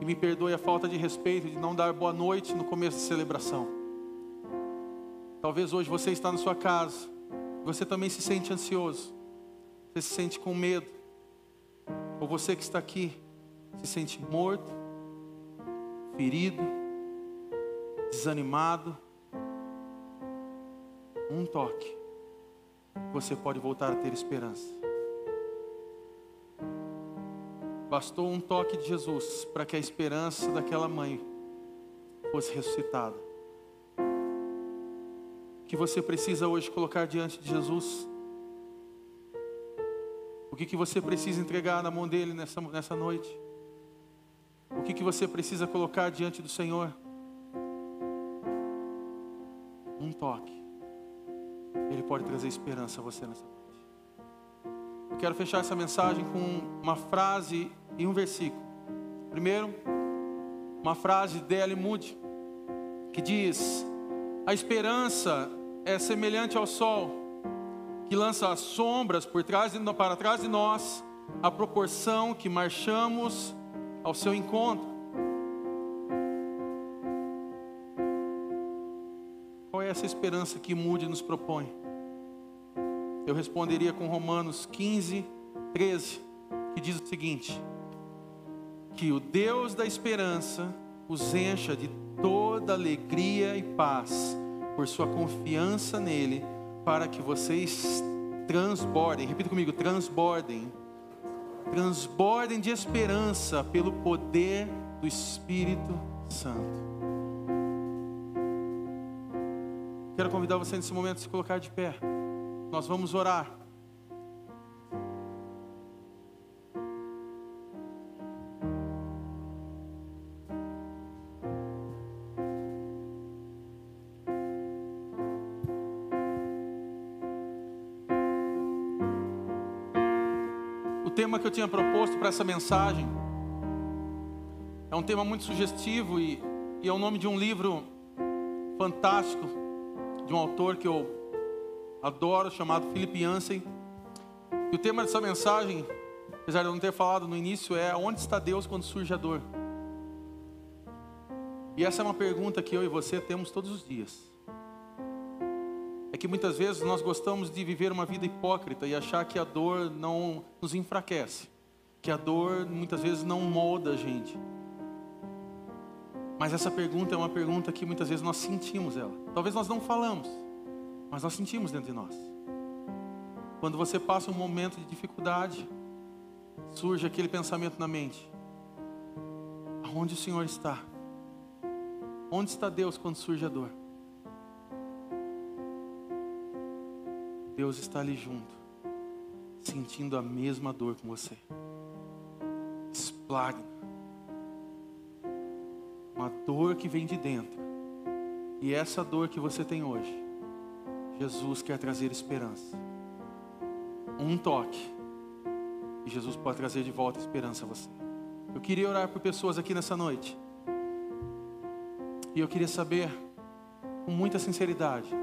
[0.01, 3.05] e me perdoe a falta de respeito de não dar boa noite no começo da
[3.05, 3.80] celebração.
[5.51, 7.09] Talvez hoje você está na sua casa,
[7.65, 9.13] você também se sente ansioso,
[9.93, 10.87] você se sente com medo,
[12.21, 13.21] ou você que está aqui
[13.83, 14.73] se sente morto,
[16.17, 16.63] ferido,
[18.13, 18.97] desanimado.
[21.33, 21.99] Um toque,
[23.13, 24.73] você pode voltar a ter esperança.
[27.89, 31.21] Bastou um toque de Jesus para que a esperança daquela mãe
[32.31, 33.30] fosse ressuscitada.
[35.71, 38.05] Que você precisa hoje colocar diante de Jesus?
[40.51, 43.31] O que, que você precisa entregar na mão dele nessa, nessa noite?
[44.69, 46.93] O que, que você precisa colocar diante do Senhor?
[50.01, 50.53] Um toque.
[51.89, 53.87] Ele pode trazer esperança a você nessa noite.
[55.13, 58.61] Eu quero fechar essa mensagem com uma frase e um versículo.
[59.31, 59.73] Primeiro,
[60.83, 61.77] uma frase de L.
[61.77, 62.19] Moody,
[63.13, 63.87] que diz:
[64.45, 67.11] A esperança é semelhante ao sol,
[68.09, 71.05] que lança as sombras por trás de, para trás de nós,
[71.43, 73.55] à proporção que marchamos
[74.03, 74.89] ao seu encontro.
[79.71, 81.73] Qual é essa esperança que Moody nos propõe?
[83.27, 85.25] Eu responderia com Romanos 15,
[85.73, 86.21] 13,
[86.75, 87.63] que diz o seguinte:
[88.97, 90.75] Que o Deus da esperança
[91.09, 91.89] os encha de
[92.21, 94.40] toda alegria e paz
[94.77, 96.45] por sua confiança nele,
[96.85, 98.03] para que vocês
[98.47, 100.73] transbordem, repita comigo, transbordem
[101.71, 104.69] transbordem de esperança pelo poder
[105.01, 105.99] do Espírito
[106.29, 106.91] Santo.
[110.17, 111.95] Quero convidar você nesse momento a se colocar de pé.
[112.71, 113.60] Nós vamos orar.
[131.31, 133.07] Tema que eu tinha proposto para essa mensagem
[134.91, 136.43] é um tema muito sugestivo e,
[136.83, 137.85] e é o nome de um livro
[138.77, 139.47] fantástico
[140.27, 141.09] de um autor que eu
[142.03, 143.63] adoro, chamado Philip Yancey.
[144.73, 145.87] E o tema dessa mensagem,
[146.33, 149.17] apesar de eu não ter falado no início, é onde está Deus quando surge a
[149.17, 149.41] dor?
[151.77, 154.30] E essa é uma pergunta que eu e você temos todos os dias
[156.19, 159.91] que muitas vezes nós gostamos de viver uma vida hipócrita e achar que a dor
[159.91, 161.49] não nos enfraquece,
[162.03, 164.37] que a dor muitas vezes não molda a gente.
[166.39, 169.13] Mas essa pergunta é uma pergunta que muitas vezes nós sentimos ela.
[169.35, 170.29] Talvez nós não falamos,
[171.11, 172.15] mas nós sentimos dentro de nós.
[173.61, 175.69] Quando você passa um momento de dificuldade,
[176.73, 178.29] surge aquele pensamento na mente:
[179.85, 180.83] aonde o Senhor está?
[182.31, 183.80] Onde está Deus quando surge a dor?
[187.61, 188.55] Deus está ali junto,
[189.61, 191.37] sentindo a mesma dor com você.
[192.91, 193.63] Esplagna.
[196.17, 197.61] Uma dor que vem de dentro.
[198.63, 200.11] E essa dor que você tem hoje,
[201.19, 202.79] Jesus quer trazer esperança.
[204.19, 204.95] Um toque.
[206.07, 207.91] E Jesus pode trazer de volta esperança a você.
[208.55, 210.35] Eu queria orar por pessoas aqui nessa noite.
[212.35, 213.11] E eu queria saber,
[214.07, 215.15] com muita sinceridade,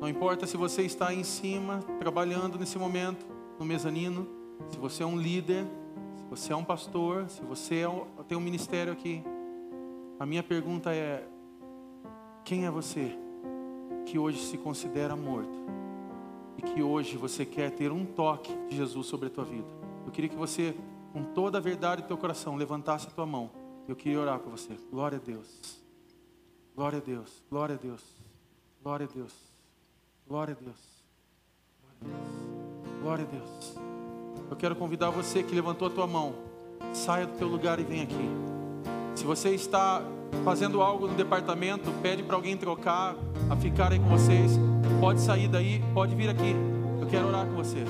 [0.00, 3.26] não importa se você está em cima, trabalhando nesse momento,
[3.58, 4.28] no mezanino,
[4.70, 5.64] se você é um líder,
[6.16, 9.22] se você é um pastor, se você é tem um ministério aqui.
[10.18, 11.26] A minha pergunta é:
[12.44, 13.16] quem é você
[14.04, 15.58] que hoje se considera morto
[16.58, 19.68] e que hoje você quer ter um toque de Jesus sobre a tua vida?
[20.04, 20.76] Eu queria que você,
[21.12, 23.50] com toda a verdade do teu coração, levantasse a tua mão.
[23.88, 24.76] Eu queria orar por você.
[24.90, 25.82] Glória a Deus.
[26.74, 27.42] Glória a Deus.
[28.82, 29.55] Glória a Deus.
[30.28, 30.76] Glória a Deus.
[32.00, 33.00] Glória a Deus.
[33.00, 33.76] Glória a Deus.
[34.50, 36.34] Eu quero convidar você que levantou a tua mão.
[36.92, 38.28] Saia do teu lugar e vem aqui.
[39.14, 40.02] Se você está
[40.44, 43.14] fazendo algo no departamento, pede para alguém trocar,
[43.48, 44.52] a ficar aí com vocês.
[45.00, 46.56] Pode sair daí, pode vir aqui.
[47.00, 47.84] Eu quero orar com você.